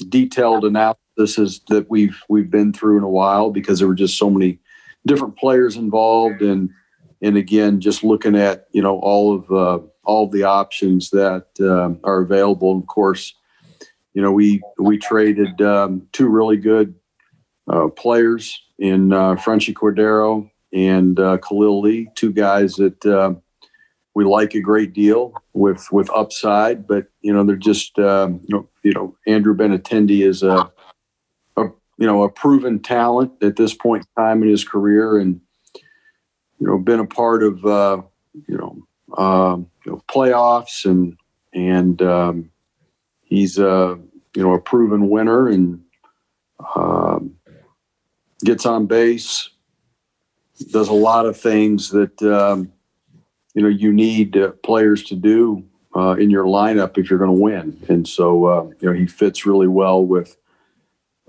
detailed 0.09 0.65
analysis 0.65 1.59
that 1.67 1.87
we've 1.89 2.21
we've 2.29 2.49
been 2.49 2.71
through 2.71 2.97
in 2.97 3.03
a 3.03 3.09
while 3.09 3.51
because 3.51 3.79
there 3.79 3.87
were 3.87 3.95
just 3.95 4.17
so 4.17 4.29
many 4.29 4.59
different 5.05 5.37
players 5.37 5.75
involved 5.75 6.41
and 6.41 6.69
and 7.21 7.37
again 7.37 7.79
just 7.79 8.03
looking 8.03 8.35
at 8.35 8.67
you 8.71 8.81
know 8.81 8.99
all 8.99 9.35
of 9.35 9.51
uh, 9.51 9.79
all 10.03 10.25
of 10.25 10.31
the 10.31 10.43
options 10.43 11.09
that 11.11 11.47
uh, 11.59 11.93
are 12.07 12.21
available. 12.21 12.71
And 12.71 12.81
of 12.81 12.87
course, 12.87 13.33
you 14.13 14.21
know 14.21 14.31
we 14.31 14.61
we 14.79 14.97
traded 14.97 15.61
um, 15.61 16.07
two 16.11 16.27
really 16.27 16.57
good 16.57 16.95
uh, 17.67 17.87
players 17.89 18.61
in 18.79 19.13
uh, 19.13 19.35
Franchy 19.35 19.73
Cordero 19.73 20.49
and 20.73 21.19
uh, 21.19 21.37
Khalil 21.37 21.81
Lee, 21.81 22.09
two 22.15 22.31
guys 22.31 22.75
that 22.75 23.05
uh, 23.05 23.33
we 24.15 24.25
like 24.25 24.55
a 24.55 24.61
great 24.61 24.93
deal 24.93 25.33
with 25.53 25.91
with 25.91 26.09
upside, 26.11 26.87
but 26.87 27.07
you 27.21 27.33
know 27.33 27.43
they're 27.43 27.55
just 27.55 27.97
um, 27.99 28.41
you 28.43 28.55
know 28.55 28.69
you 28.83 28.93
know 28.93 29.15
Andrew 29.27 29.55
Benintendi 29.55 30.25
is 30.25 30.43
a 30.43 30.71
you 31.97 32.05
know 32.05 32.23
a 32.23 32.29
proven 32.29 32.79
talent 32.79 33.31
at 33.41 33.55
this 33.55 33.73
point 33.73 34.05
in 34.17 34.23
time 34.23 34.43
in 34.43 34.49
his 34.49 34.63
career, 34.63 35.17
and 35.17 35.41
you 36.59 36.67
know 36.67 36.77
been 36.77 36.99
a 36.99 37.05
part 37.05 37.43
of 37.43 37.65
uh, 37.65 38.01
you 38.47 38.57
know, 38.57 39.23
um, 39.23 39.67
you 39.85 39.91
know 39.91 40.03
playoffs 40.07 40.85
and 40.85 41.17
and 41.53 42.01
um, 42.01 42.51
he's 43.23 43.57
a 43.57 43.99
you 44.35 44.43
know 44.43 44.53
a 44.53 44.59
proven 44.59 45.09
winner 45.09 45.47
and 45.47 45.81
um, 46.75 47.35
gets 48.43 48.65
on 48.65 48.85
base, 48.85 49.49
does 50.71 50.89
a 50.89 50.93
lot 50.93 51.25
of 51.25 51.37
things 51.37 51.89
that 51.89 52.21
um, 52.23 52.71
you 53.53 53.61
know 53.61 53.69
you 53.69 53.91
need 53.91 54.37
uh, 54.37 54.51
players 54.63 55.03
to 55.03 55.15
do 55.15 55.63
uh, 55.95 56.15
in 56.17 56.29
your 56.29 56.45
lineup 56.45 56.97
if 56.97 57.09
you're 57.09 57.19
going 57.19 57.35
to 57.35 57.41
win. 57.41 57.77
And 57.89 58.07
so 58.07 58.45
uh, 58.45 58.63
you 58.79 58.89
know 58.89 58.93
he 58.93 59.07
fits 59.07 59.45
really 59.45 59.67
well 59.67 60.03
with 60.03 60.37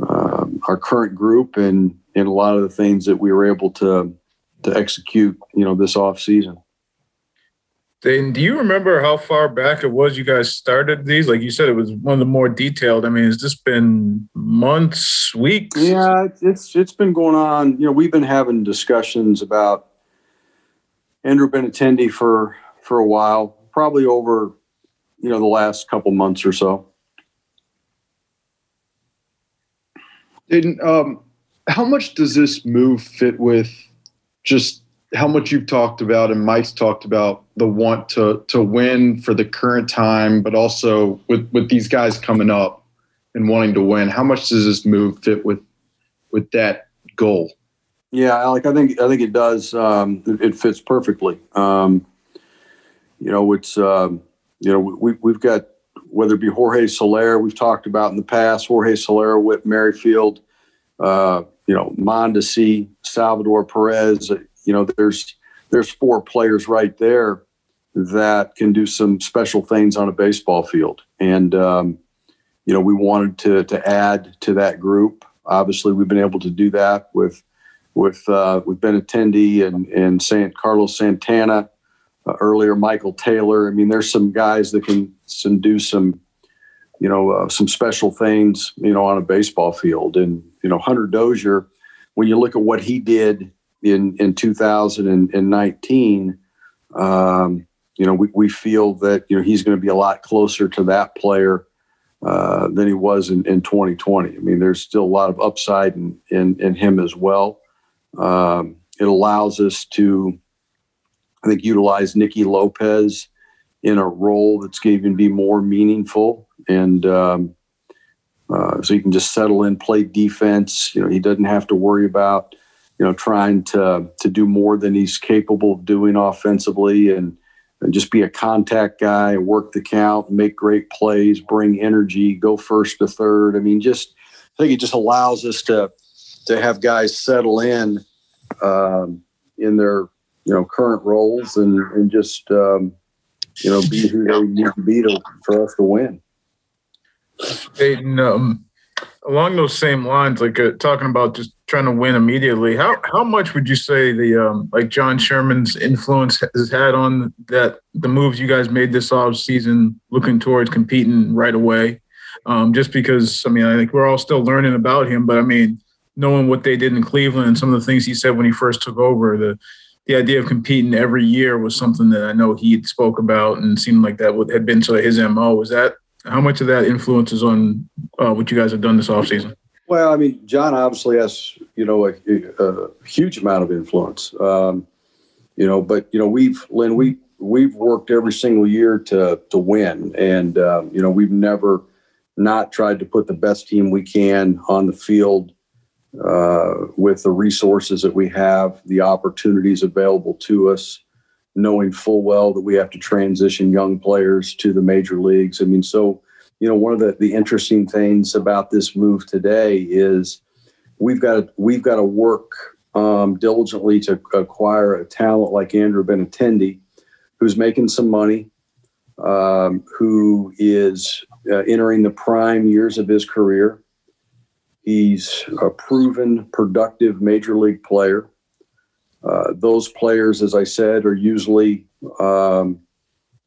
um, 0.09 0.61
our 0.69 0.77
current 0.77 1.15
group 1.15 1.57
and 1.57 1.99
and 2.15 2.29
a 2.29 2.33
lot 2.33 2.57
of 2.57 2.63
the 2.63 2.69
things 2.69 3.07
that 3.07 3.17
we 3.17 3.33
were 3.33 3.47
able 3.47 3.71
to 3.71 4.15
to 4.63 4.77
execute. 4.77 5.39
You 5.55 5.65
know 5.65 5.75
this 5.75 5.97
off 5.97 6.21
season. 6.21 6.57
Dayton, 8.03 8.33
do 8.33 8.41
you 8.41 8.59
remember 8.59 9.01
how 9.01 9.17
far 9.17 9.49
back 9.49 9.85
it 9.85 9.93
was 9.93 10.19
you 10.19 10.25
guys 10.25 10.53
started 10.53 11.07
these? 11.07 11.29
Like 11.29 11.41
you 11.41 11.53
said, 11.53 11.69
it 11.69 11.75
was 11.75 11.93
one 11.93 12.15
of 12.15 12.19
the 12.19 12.25
more 12.25 12.49
detailed. 12.49 13.05
I 13.05 13.11
mean, 13.11 13.25
has 13.25 13.41
this 13.41 13.55
been 13.55 14.29
months, 14.35 15.33
weeks? 15.37 15.81
Yeah, 15.81 16.27
it's 16.41 16.75
it's 16.75 16.93
been 16.93 17.13
going 17.13 17.37
on. 17.37 17.79
You 17.79 17.87
know, 17.87 17.93
we've 17.93 18.11
been 18.11 18.25
having 18.25 18.65
discussions 18.65 19.41
about 19.41 19.87
Andrew 21.23 21.49
Benintendi 21.49 22.11
for 22.11 22.57
for 22.83 22.99
a 22.99 23.07
while, 23.07 23.57
probably 23.73 24.05
over 24.05 24.53
you 25.19 25.29
know 25.29 25.39
the 25.39 25.47
last 25.47 25.89
couple 25.89 26.11
months 26.11 26.45
or 26.45 26.53
so. 26.53 26.92
Um, 30.83 31.21
how 31.69 31.85
much 31.85 32.15
does 32.15 32.35
this 32.35 32.65
move 32.65 33.03
fit 33.03 33.41
with 33.41 33.71
just 34.45 34.83
how 35.15 35.29
much 35.29 35.53
you've 35.53 35.67
talked 35.67 36.01
about 36.01 36.31
and 36.31 36.45
Mike's 36.45 36.73
talked 36.73 37.05
about 37.05 37.45
the 37.57 37.67
want 37.67 38.09
to 38.11 38.45
to 38.49 38.63
win 38.63 39.21
for 39.21 39.35
the 39.35 39.45
current 39.45 39.89
time, 39.89 40.43
but 40.43 40.55
also 40.55 41.21
with 41.29 41.49
with 41.53 41.69
these 41.69 41.89
guys 41.89 42.19
coming 42.19 42.51
up 42.51 42.85
and 43.35 43.49
wanting 43.49 43.75
to 43.75 43.83
win. 43.83 44.09
How 44.09 44.25
much 44.25 44.49
does 44.49 44.65
this 44.65 44.85
move 44.85 45.23
fit 45.23 45.45
with 45.45 45.61
with 46.31 46.51
that 46.53 46.89
goal? 47.17 47.53
Yeah, 48.11 48.45
like 48.47 48.67
I 48.67 48.73
think 48.73 49.01
I 49.01 49.09
think 49.09 49.23
it 49.23 49.33
does. 49.33 49.75
Um, 49.75 50.23
it, 50.27 50.41
it, 50.41 50.55
fits 50.55 50.81
perfectly. 50.81 51.41
Um, 51.55 52.07
you 53.21 53.31
know, 53.31 53.53
it's 53.53 53.79
um, 53.79 54.23
you 54.61 54.71
know 54.73 54.81
we 54.81 55.15
we've 55.23 55.41
got 55.41 55.67
whether 56.13 56.35
it 56.35 56.41
be 56.41 56.49
Jorge 56.49 56.87
Soler, 56.87 57.39
we've 57.39 57.55
talked 57.55 57.87
about 57.87 58.11
in 58.11 58.17
the 58.17 58.23
past, 58.23 58.67
Jorge 58.67 58.97
Soler, 58.97 59.39
Whit 59.39 59.67
Merrifield, 59.67 60.41
uh, 61.01 61.43
you 61.67 61.75
know, 61.75 61.95
Mondesi, 61.99 62.89
Salvador 63.03 63.65
Perez 63.65 64.31
you 64.65 64.73
know, 64.73 64.85
there's 64.85 65.35
there's 65.71 65.91
four 65.91 66.21
players 66.21 66.69
right 66.69 66.97
there 66.99 67.43
that 67.95 68.55
can 68.57 68.73
do 68.73 68.87
some 68.87 69.21
special 69.21 69.65
things 69.65 69.97
on 69.97 70.09
a 70.09 70.13
baseball 70.13 70.63
field, 70.63 71.03
and 71.19 71.55
um, 71.55 71.99
you 72.65 72.73
know, 72.73 72.81
we 72.81 72.95
wanted 72.95 73.39
to 73.39 73.65
to 73.65 73.89
add 73.89 74.37
to 74.41 74.55
that 74.55 74.81
group. 74.81 75.25
Obviously, 75.47 75.93
we've 75.93 76.09
been 76.09 76.19
able 76.19 76.41
to 76.41 76.51
do 76.51 76.71
that 76.71 77.11
with 77.15 77.43
with 77.95 78.29
uh, 78.29 78.61
with 78.65 78.81
Benintendi 78.81 79.67
and 79.67 79.87
and 79.89 80.23
Saint 80.23 80.57
Carlos 80.57 80.97
Santana. 80.97 81.69
Uh, 82.25 82.35
earlier, 82.41 82.77
Michael 82.77 83.13
Taylor. 83.13 83.69
I 83.69 83.73
mean, 83.73 83.89
there's 83.89 84.11
some 84.11 84.31
guys 84.31 84.71
that 84.73 84.87
can, 84.87 85.13
can 85.43 85.59
do 85.59 85.81
some, 85.81 86.21
you 87.01 87.09
know, 87.09 87.31
uh, 87.31 87.49
some 87.49 87.67
special 87.67 88.13
things, 88.13 88.73
you 88.77 88.93
know, 88.93 89.05
on 89.05 89.19
a 89.19 89.23
baseball 89.23 89.73
field. 89.73 90.17
And 90.17 90.45
you 90.63 90.71
know, 90.71 90.79
Hunter 90.79 91.07
Dozier, 91.07 91.67
when 92.15 92.29
you 92.29 92.39
look 92.39 92.55
at 92.55 92.63
what 92.63 92.81
he 92.81 93.01
did 93.01 93.51
in 93.83 94.17
in 94.19 94.35
2019, 94.35 96.39
um, 96.95 97.67
you 97.97 98.07
know, 98.07 98.15
we, 98.15 98.29
we 98.35 98.49
feel 98.49 98.95
that 98.95 99.25
you 99.29 99.37
know 99.37 99.43
he's 99.43 99.63
going 99.63 99.77
to 99.77 99.81
be 99.81 99.89
a 99.89 99.95
lot 99.95 100.23
closer 100.23 100.69
to 100.69 100.85
that 100.85 101.17
player 101.17 101.67
uh, 102.25 102.69
than 102.69 102.87
he 102.87 102.95
was 102.95 103.31
in, 103.31 103.45
in 103.47 103.63
2020. 103.63 104.37
I 104.37 104.39
mean, 104.39 104.61
there's 104.61 104.81
still 104.81 105.03
a 105.03 105.05
lot 105.05 105.29
of 105.29 105.41
upside 105.41 105.97
in 105.97 106.19
in, 106.31 106.61
in 106.61 106.75
him 106.75 107.01
as 107.01 107.17
well. 107.17 107.61
Um, 108.17 108.77
it 109.01 109.09
allows 109.09 109.59
us 109.59 109.85
to, 109.87 110.39
I 111.45 111.49
think, 111.49 111.65
utilize 111.65 112.17
Nicky 112.17 112.45
Lopez 112.45 113.29
in 113.83 113.99
a 113.99 114.07
role 114.07 114.61
that's 114.61 114.79
going 114.79 114.95
to 114.95 115.01
even 115.01 115.17
be 115.17 115.29
more 115.29 115.63
meaningful 115.63 116.49
and. 116.69 117.05
Um, 117.07 117.55
uh, 118.53 118.83
so 118.83 118.93
he 118.93 119.01
can 119.01 119.13
just 119.13 119.33
settle 119.33 119.65
in, 119.65 119.77
play 119.77 120.05
defense. 120.05 120.95
You 120.95 121.01
know, 121.01 121.09
he 121.09 121.21
doesn't 121.21 121.45
have 121.45 121.67
to 121.69 121.75
worry 121.75 122.05
about 122.05 122.55
you 123.03 123.09
know, 123.09 123.13
trying 123.15 123.65
to 123.65 124.07
to 124.21 124.29
do 124.29 124.47
more 124.47 124.77
than 124.77 124.95
he's 124.95 125.19
capable 125.19 125.73
of 125.73 125.85
doing 125.85 126.15
offensively 126.15 127.11
and, 127.11 127.37
and 127.81 127.93
just 127.93 128.13
be 128.13 128.23
a 128.23 128.31
contact 128.31 129.01
guy, 129.01 129.37
work 129.37 129.73
the 129.73 129.81
count, 129.81 130.31
make 130.31 130.55
great 130.55 130.89
plays, 130.91 131.41
bring 131.41 131.81
energy, 131.81 132.35
go 132.35 132.57
first 132.57 132.99
to 132.99 133.09
third. 133.09 133.57
I 133.57 133.59
mean, 133.59 133.81
just 133.81 134.15
I 134.55 134.63
think 134.63 134.73
it 134.73 134.81
just 134.81 134.95
allows 134.95 135.45
us 135.45 135.63
to 135.63 135.91
to 136.47 136.61
have 136.61 136.81
guys 136.81 137.17
settle 137.17 137.59
in 137.59 138.05
um, 138.63 139.23
in 139.59 139.79
their 139.79 140.09
you 140.45 140.55
know 140.55 140.65
current 140.65 141.03
roles 141.05 141.57
and 141.57 141.79
and 141.93 142.11
just 142.11 142.51
um, 142.51 142.93
you 143.63 143.71
know 143.71 143.83
be 143.91 144.09
who 144.09 144.25
they 144.25 144.41
need 144.43 144.67
to 144.75 144.83
be 144.83 145.03
to, 145.03 145.21
for 145.45 145.65
us 145.65 145.75
to 145.77 145.83
win. 145.83 146.21
Dayton, 147.75 148.21
um, 148.21 148.65
along 149.27 149.57
those 149.57 149.77
same 149.77 150.07
lines, 150.07 150.41
like 150.41 150.59
uh, 150.59 150.73
talking 150.73 151.09
about 151.09 151.35
just 151.35 151.55
trying 151.67 151.85
to 151.85 151.93
win 151.93 152.15
immediately, 152.15 152.77
how 152.77 152.97
how 153.05 153.25
much 153.25 153.55
would 153.55 153.69
you 153.69 153.77
say 153.77 154.13
the 154.13 154.37
um, 154.37 154.69
like 154.73 154.89
John 154.89 155.19
Sherman's 155.19 155.77
influence 155.77 156.43
has 156.55 156.71
had 156.71 156.95
on 156.95 157.33
that 157.49 157.79
the 157.95 158.09
moves 158.09 158.39
you 158.39 158.47
guys 158.47 158.69
made 158.69 158.93
this 158.93 159.13
off 159.13 159.37
season, 159.37 160.01
looking 160.11 160.39
towards 160.39 160.71
competing 160.71 161.35
right 161.35 161.55
away? 161.55 162.01
Um, 162.47 162.73
just 162.73 162.93
because 162.93 163.45
I 163.47 163.51
mean, 163.51 163.65
I 163.65 163.77
think 163.77 163.93
we're 163.93 164.07
all 164.07 164.19
still 164.19 164.43
learning 164.43 164.75
about 164.75 165.09
him, 165.09 165.27
but 165.27 165.39
I 165.39 165.43
mean, 165.43 165.81
knowing 166.17 166.49
what 166.49 166.65
they 166.65 166.77
did 166.77 166.93
in 166.93 167.03
Cleveland 167.03 167.49
and 167.49 167.59
some 167.59 167.73
of 167.73 167.81
the 167.81 167.87
things 167.87 168.05
he 168.05 168.15
said 168.15 168.37
when 168.37 168.47
he 168.47 168.53
first 168.53 168.83
took 168.83 168.99
over, 168.99 169.37
the 169.37 169.59
the 170.07 170.17
idea 170.17 170.41
of 170.41 170.47
competing 170.47 170.95
every 170.95 171.25
year 171.25 171.59
was 171.59 171.77
something 171.77 172.11
that 172.11 172.25
I 172.25 172.33
know 172.33 172.55
he 172.55 172.83
spoke 172.83 173.19
about 173.19 173.59
and 173.59 173.79
seemed 173.79 174.03
like 174.03 174.19
that 174.19 174.35
had 174.53 174.67
been 174.67 174.83
sort 174.83 174.99
of 174.99 175.05
his 175.05 175.19
mo. 175.19 175.55
Was 175.55 175.71
that 175.71 175.95
how 176.25 176.41
much 176.41 176.61
of 176.61 176.67
that 176.69 176.85
influences 176.85 177.43
on 177.43 177.89
uh, 178.19 178.33
what 178.33 178.51
you 178.51 178.57
guys 178.57 178.73
have 178.73 178.81
done 178.81 178.97
this 178.97 179.09
offseason? 179.09 179.55
Well, 179.89 180.13
I 180.13 180.17
mean, 180.17 180.41
John 180.47 180.75
obviously 180.75 181.19
has 181.19 181.57
you 181.77 181.85
know 181.85 182.07
a, 182.07 182.15
a 182.59 182.89
huge 183.07 183.39
amount 183.39 183.65
of 183.65 183.71
influence. 183.71 184.35
Um, 184.41 184.87
you 185.57 185.67
know, 185.67 185.83
but 185.83 186.09
you 186.13 186.19
know 186.19 186.27
we've 186.29 186.65
Lynn 186.71 186.97
we 186.97 187.17
we've 187.39 187.75
worked 187.75 188.11
every 188.11 188.33
single 188.33 188.67
year 188.67 188.99
to 188.99 189.41
to 189.51 189.59
win, 189.59 190.15
and 190.17 190.59
um, 190.59 190.91
you 190.93 191.03
know 191.03 191.11
we've 191.11 191.31
never 191.31 191.83
not 192.37 192.73
tried 192.73 192.99
to 192.99 193.05
put 193.05 193.27
the 193.27 193.35
best 193.35 193.69
team 193.69 193.91
we 193.91 194.03
can 194.03 194.59
on 194.67 194.87
the 194.87 194.93
field 194.93 195.53
uh, 196.25 196.75
with 196.97 197.23
the 197.23 197.31
resources 197.31 198.03
that 198.03 198.15
we 198.15 198.29
have, 198.29 198.81
the 198.87 199.01
opportunities 199.01 199.83
available 199.83 200.35
to 200.35 200.71
us 200.71 201.01
knowing 201.55 201.93
full 201.93 202.23
well 202.23 202.53
that 202.53 202.63
we 202.63 202.75
have 202.75 202.91
to 202.91 202.99
transition 202.99 203.73
young 203.73 203.99
players 203.99 204.55
to 204.55 204.73
the 204.73 204.83
major 204.83 205.21
leagues. 205.21 205.61
I 205.61 205.65
mean, 205.65 205.83
so 205.83 206.23
you 206.63 206.69
know, 206.69 206.77
one 206.77 206.93
of 206.93 207.01
the, 207.01 207.17
the 207.19 207.35
interesting 207.35 207.89
things 207.89 208.37
about 208.37 208.71
this 208.71 208.95
move 208.95 209.27
today 209.27 209.79
is 209.79 210.43
we've 211.01 211.21
got 211.21 211.35
to, 211.35 211.49
we've 211.57 211.83
got 211.83 211.97
to 211.97 212.05
work 212.05 212.53
um, 212.95 213.37
diligently 213.37 213.99
to 213.99 214.21
acquire 214.33 214.95
a 214.95 215.05
talent 215.05 215.53
like 215.53 215.75
Andrew 215.75 216.05
Benintendi, 216.05 216.79
who's 217.41 217.57
making 217.57 217.89
some 217.89 218.09
money, 218.09 218.49
um, 219.19 219.83
who 219.99 220.55
is 220.57 221.25
uh, 221.51 221.65
entering 221.67 222.05
the 222.05 222.11
prime 222.11 222.69
years 222.69 222.97
of 222.97 223.09
his 223.09 223.25
career. 223.25 223.82
He's 224.83 225.45
a 225.61 225.71
proven, 225.71 226.47
productive 226.53 227.23
major 227.23 227.57
league 227.57 227.83
player. 227.85 228.29
Uh, 229.23 229.53
those 229.55 229.89
players, 229.89 230.43
as 230.43 230.55
I 230.55 230.65
said, 230.65 231.05
are 231.05 231.15
usually 231.15 231.87
um, 232.19 232.81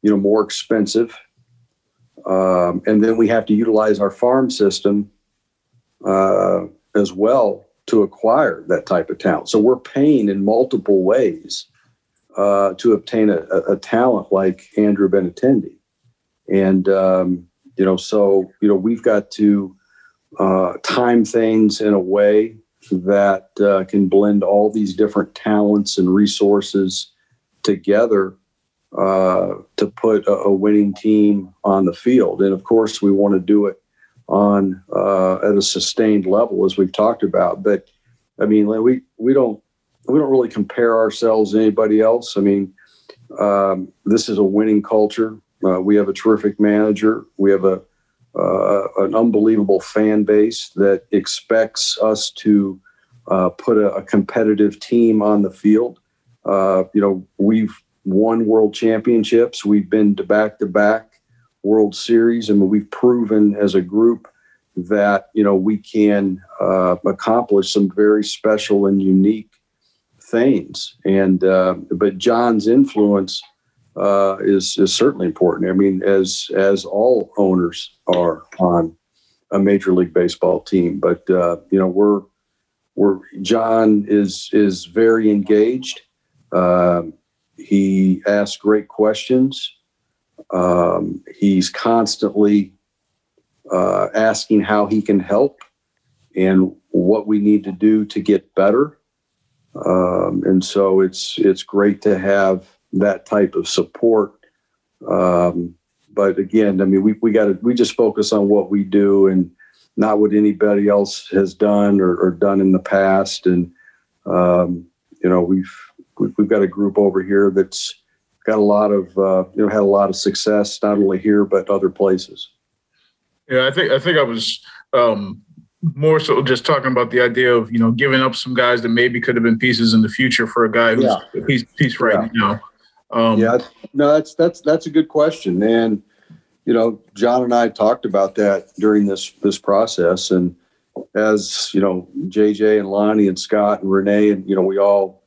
you 0.00 0.10
know 0.10 0.16
more 0.16 0.42
expensive, 0.42 1.18
um, 2.24 2.82
and 2.86 3.04
then 3.04 3.18
we 3.18 3.28
have 3.28 3.44
to 3.46 3.54
utilize 3.54 4.00
our 4.00 4.10
farm 4.10 4.50
system 4.50 5.10
uh, 6.06 6.64
as 6.94 7.12
well 7.12 7.66
to 7.86 8.02
acquire 8.02 8.64
that 8.68 8.86
type 8.86 9.10
of 9.10 9.18
talent. 9.18 9.50
So 9.50 9.58
we're 9.58 9.76
paying 9.76 10.30
in 10.30 10.44
multiple 10.44 11.04
ways 11.04 11.66
uh, 12.36 12.72
to 12.78 12.94
obtain 12.94 13.28
a, 13.28 13.42
a, 13.68 13.76
talent 13.76 14.32
like 14.32 14.68
Andrew 14.76 15.08
Benintendi, 15.08 15.76
and 16.50 16.88
um, 16.88 17.46
you 17.76 17.84
know, 17.84 17.98
so 17.98 18.50
you 18.62 18.68
know, 18.68 18.74
we've 18.74 19.02
got 19.02 19.30
to 19.32 19.75
uh, 20.38 20.74
time 20.82 21.24
things 21.24 21.80
in 21.80 21.92
a 21.92 21.98
way 21.98 22.56
that 22.90 23.48
uh, 23.60 23.84
can 23.84 24.08
blend 24.08 24.44
all 24.44 24.70
these 24.70 24.94
different 24.94 25.34
talents 25.34 25.98
and 25.98 26.14
resources 26.14 27.12
together 27.62 28.36
uh, 28.96 29.54
to 29.76 29.86
put 29.86 30.26
a, 30.26 30.32
a, 30.32 30.52
winning 30.52 30.94
team 30.94 31.52
on 31.64 31.84
the 31.84 31.92
field. 31.92 32.40
And 32.40 32.52
of 32.52 32.64
course, 32.64 33.02
we 33.02 33.10
want 33.10 33.34
to 33.34 33.40
do 33.40 33.66
it 33.66 33.82
on 34.28 34.82
uh, 34.94 35.36
at 35.36 35.56
a 35.56 35.62
sustained 35.62 36.26
level, 36.26 36.64
as 36.64 36.76
we've 36.76 36.92
talked 36.92 37.22
about. 37.22 37.62
But 37.62 37.88
I 38.40 38.46
mean, 38.46 38.66
we 38.66 39.02
we 39.18 39.34
don't 39.34 39.60
we 40.08 40.18
don't 40.18 40.30
really 40.30 40.48
compare 40.48 40.96
ourselves 40.96 41.52
to 41.52 41.60
anybody 41.60 42.00
else. 42.00 42.36
I 42.36 42.40
mean, 42.40 42.72
um, 43.38 43.92
this 44.04 44.28
is 44.28 44.38
a 44.38 44.44
winning 44.44 44.82
culture. 44.82 45.36
Uh, 45.64 45.80
we 45.80 45.96
have 45.96 46.08
a 46.08 46.12
terrific 46.12 46.60
manager. 46.60 47.24
We 47.36 47.50
have 47.50 47.64
a 47.64 47.82
uh, 48.38 48.88
an 48.98 49.14
unbelievable 49.14 49.80
fan 49.80 50.24
base 50.24 50.70
that 50.76 51.04
expects 51.10 51.98
us 52.02 52.30
to 52.30 52.78
uh, 53.28 53.48
put 53.50 53.78
a, 53.78 53.90
a, 53.94 54.02
competitive 54.02 54.78
team 54.78 55.22
on 55.22 55.42
the 55.42 55.50
field. 55.50 55.98
Uh, 56.44 56.84
you 56.94 57.00
know, 57.00 57.26
we've 57.38 57.82
won 58.04 58.46
world 58.46 58.72
championships. 58.72 59.64
We've 59.64 59.88
been 59.88 60.14
to 60.16 60.24
back 60.24 60.58
to 60.58 60.66
back 60.66 61.20
World 61.62 61.94
Series, 61.94 62.48
and 62.48 62.60
we've 62.60 62.90
proven 62.90 63.56
as 63.56 63.74
a 63.74 63.82
group 63.82 64.28
that 64.76 65.30
you 65.32 65.42
know 65.42 65.56
we 65.56 65.78
can 65.78 66.40
uh, 66.60 66.96
accomplish 67.06 67.72
some 67.72 67.90
very 67.90 68.22
special 68.22 68.86
and 68.86 69.02
unique 69.02 69.50
things. 70.20 70.94
And 71.04 71.42
uh, 71.42 71.74
but 71.90 72.18
John's 72.18 72.68
influence 72.68 73.42
uh, 73.96 74.36
is 74.40 74.76
is 74.78 74.94
certainly 74.94 75.26
important. 75.26 75.70
I 75.70 75.72
mean, 75.72 76.02
as 76.02 76.50
as 76.54 76.84
all 76.84 77.32
owners 77.36 77.96
are 78.06 78.42
on 78.58 78.96
a 79.50 79.58
major 79.58 79.92
league 79.92 80.12
baseball 80.12 80.60
team, 80.60 81.00
but 81.00 81.28
uh, 81.30 81.56
you 81.70 81.78
know 81.78 81.86
we're 81.86 82.22
we're 82.94 83.20
John 83.42 84.04
is 84.08 84.50
is 84.52 84.84
very 84.86 85.30
engaged. 85.30 86.02
Um, 86.52 87.14
he 87.56 88.22
asks 88.26 88.56
great 88.56 88.88
questions. 88.88 89.72
Um, 90.52 91.24
he's 91.38 91.70
constantly 91.70 92.72
uh, 93.72 94.08
asking 94.14 94.60
how 94.60 94.86
he 94.86 95.00
can 95.00 95.18
help 95.18 95.60
and 96.36 96.74
what 96.90 97.26
we 97.26 97.38
need 97.38 97.64
to 97.64 97.72
do 97.72 98.04
to 98.04 98.20
get 98.20 98.54
better. 98.54 98.98
Um, 99.84 100.42
and 100.44 100.64
so 100.64 101.00
it's 101.00 101.38
it's 101.38 101.62
great 101.62 102.02
to 102.02 102.18
have 102.18 102.75
that 102.92 103.26
type 103.26 103.54
of 103.54 103.68
support. 103.68 104.32
Um, 105.08 105.74
but 106.12 106.38
again, 106.38 106.80
I 106.80 106.84
mean, 106.84 107.02
we, 107.02 107.14
we 107.20 107.32
got 107.32 107.46
to, 107.46 107.58
we 107.62 107.74
just 107.74 107.94
focus 107.94 108.32
on 108.32 108.48
what 108.48 108.70
we 108.70 108.84
do 108.84 109.26
and 109.26 109.50
not 109.96 110.18
what 110.18 110.32
anybody 110.32 110.88
else 110.88 111.28
has 111.28 111.54
done 111.54 112.00
or, 112.00 112.16
or 112.16 112.30
done 112.30 112.60
in 112.60 112.72
the 112.72 112.78
past. 112.78 113.46
And, 113.46 113.70
um, 114.24 114.86
you 115.22 115.28
know, 115.28 115.42
we've, 115.42 115.74
we've 116.18 116.48
got 116.48 116.62
a 116.62 116.68
group 116.68 116.98
over 116.98 117.22
here 117.22 117.50
that's 117.50 117.94
got 118.44 118.58
a 118.58 118.62
lot 118.62 118.92
of, 118.92 119.16
uh, 119.18 119.44
you 119.54 119.62
know, 119.62 119.68
had 119.68 119.80
a 119.80 119.84
lot 119.84 120.08
of 120.08 120.16
success, 120.16 120.82
not 120.82 120.98
only 120.98 121.18
here, 121.18 121.44
but 121.44 121.68
other 121.68 121.90
places. 121.90 122.48
Yeah, 123.48 123.66
I 123.66 123.70
think, 123.70 123.92
I 123.92 123.98
think 123.98 124.18
I 124.18 124.22
was, 124.22 124.64
um, 124.92 125.42
more 125.94 126.18
so 126.18 126.42
just 126.42 126.66
talking 126.66 126.90
about 126.90 127.10
the 127.10 127.20
idea 127.20 127.54
of 127.54 127.70
you 127.70 127.78
know 127.78 127.92
giving 127.92 128.20
up 128.20 128.34
some 128.34 128.54
guys 128.54 128.82
that 128.82 128.88
maybe 128.88 129.20
could 129.20 129.36
have 129.36 129.44
been 129.44 129.58
pieces 129.58 129.94
in 129.94 130.02
the 130.02 130.08
future 130.08 130.46
for 130.46 130.64
a 130.64 130.72
guy 130.72 130.94
who's 130.94 131.04
yeah. 131.04 131.18
a 131.34 131.44
piece, 131.44 131.64
piece 131.76 132.00
right 132.00 132.28
yeah. 132.34 132.40
now. 132.40 132.60
Um, 133.10 133.38
yeah, 133.38 133.58
no, 133.94 134.12
that's 134.12 134.34
that's 134.34 134.60
that's 134.60 134.86
a 134.86 134.90
good 134.90 135.08
question, 135.08 135.62
and 135.62 136.02
you 136.64 136.74
know, 136.74 137.00
John 137.14 137.44
and 137.44 137.54
I 137.54 137.68
talked 137.68 138.04
about 138.04 138.34
that 138.34 138.74
during 138.76 139.06
this 139.06 139.30
this 139.42 139.58
process, 139.58 140.30
and 140.30 140.56
as 141.14 141.70
you 141.72 141.80
know, 141.80 142.08
JJ 142.26 142.80
and 142.80 142.90
Lonnie 142.90 143.28
and 143.28 143.38
Scott 143.38 143.82
and 143.82 143.90
Rene, 143.90 144.30
and 144.30 144.48
you 144.48 144.56
know, 144.56 144.62
we 144.62 144.78
all 144.78 145.22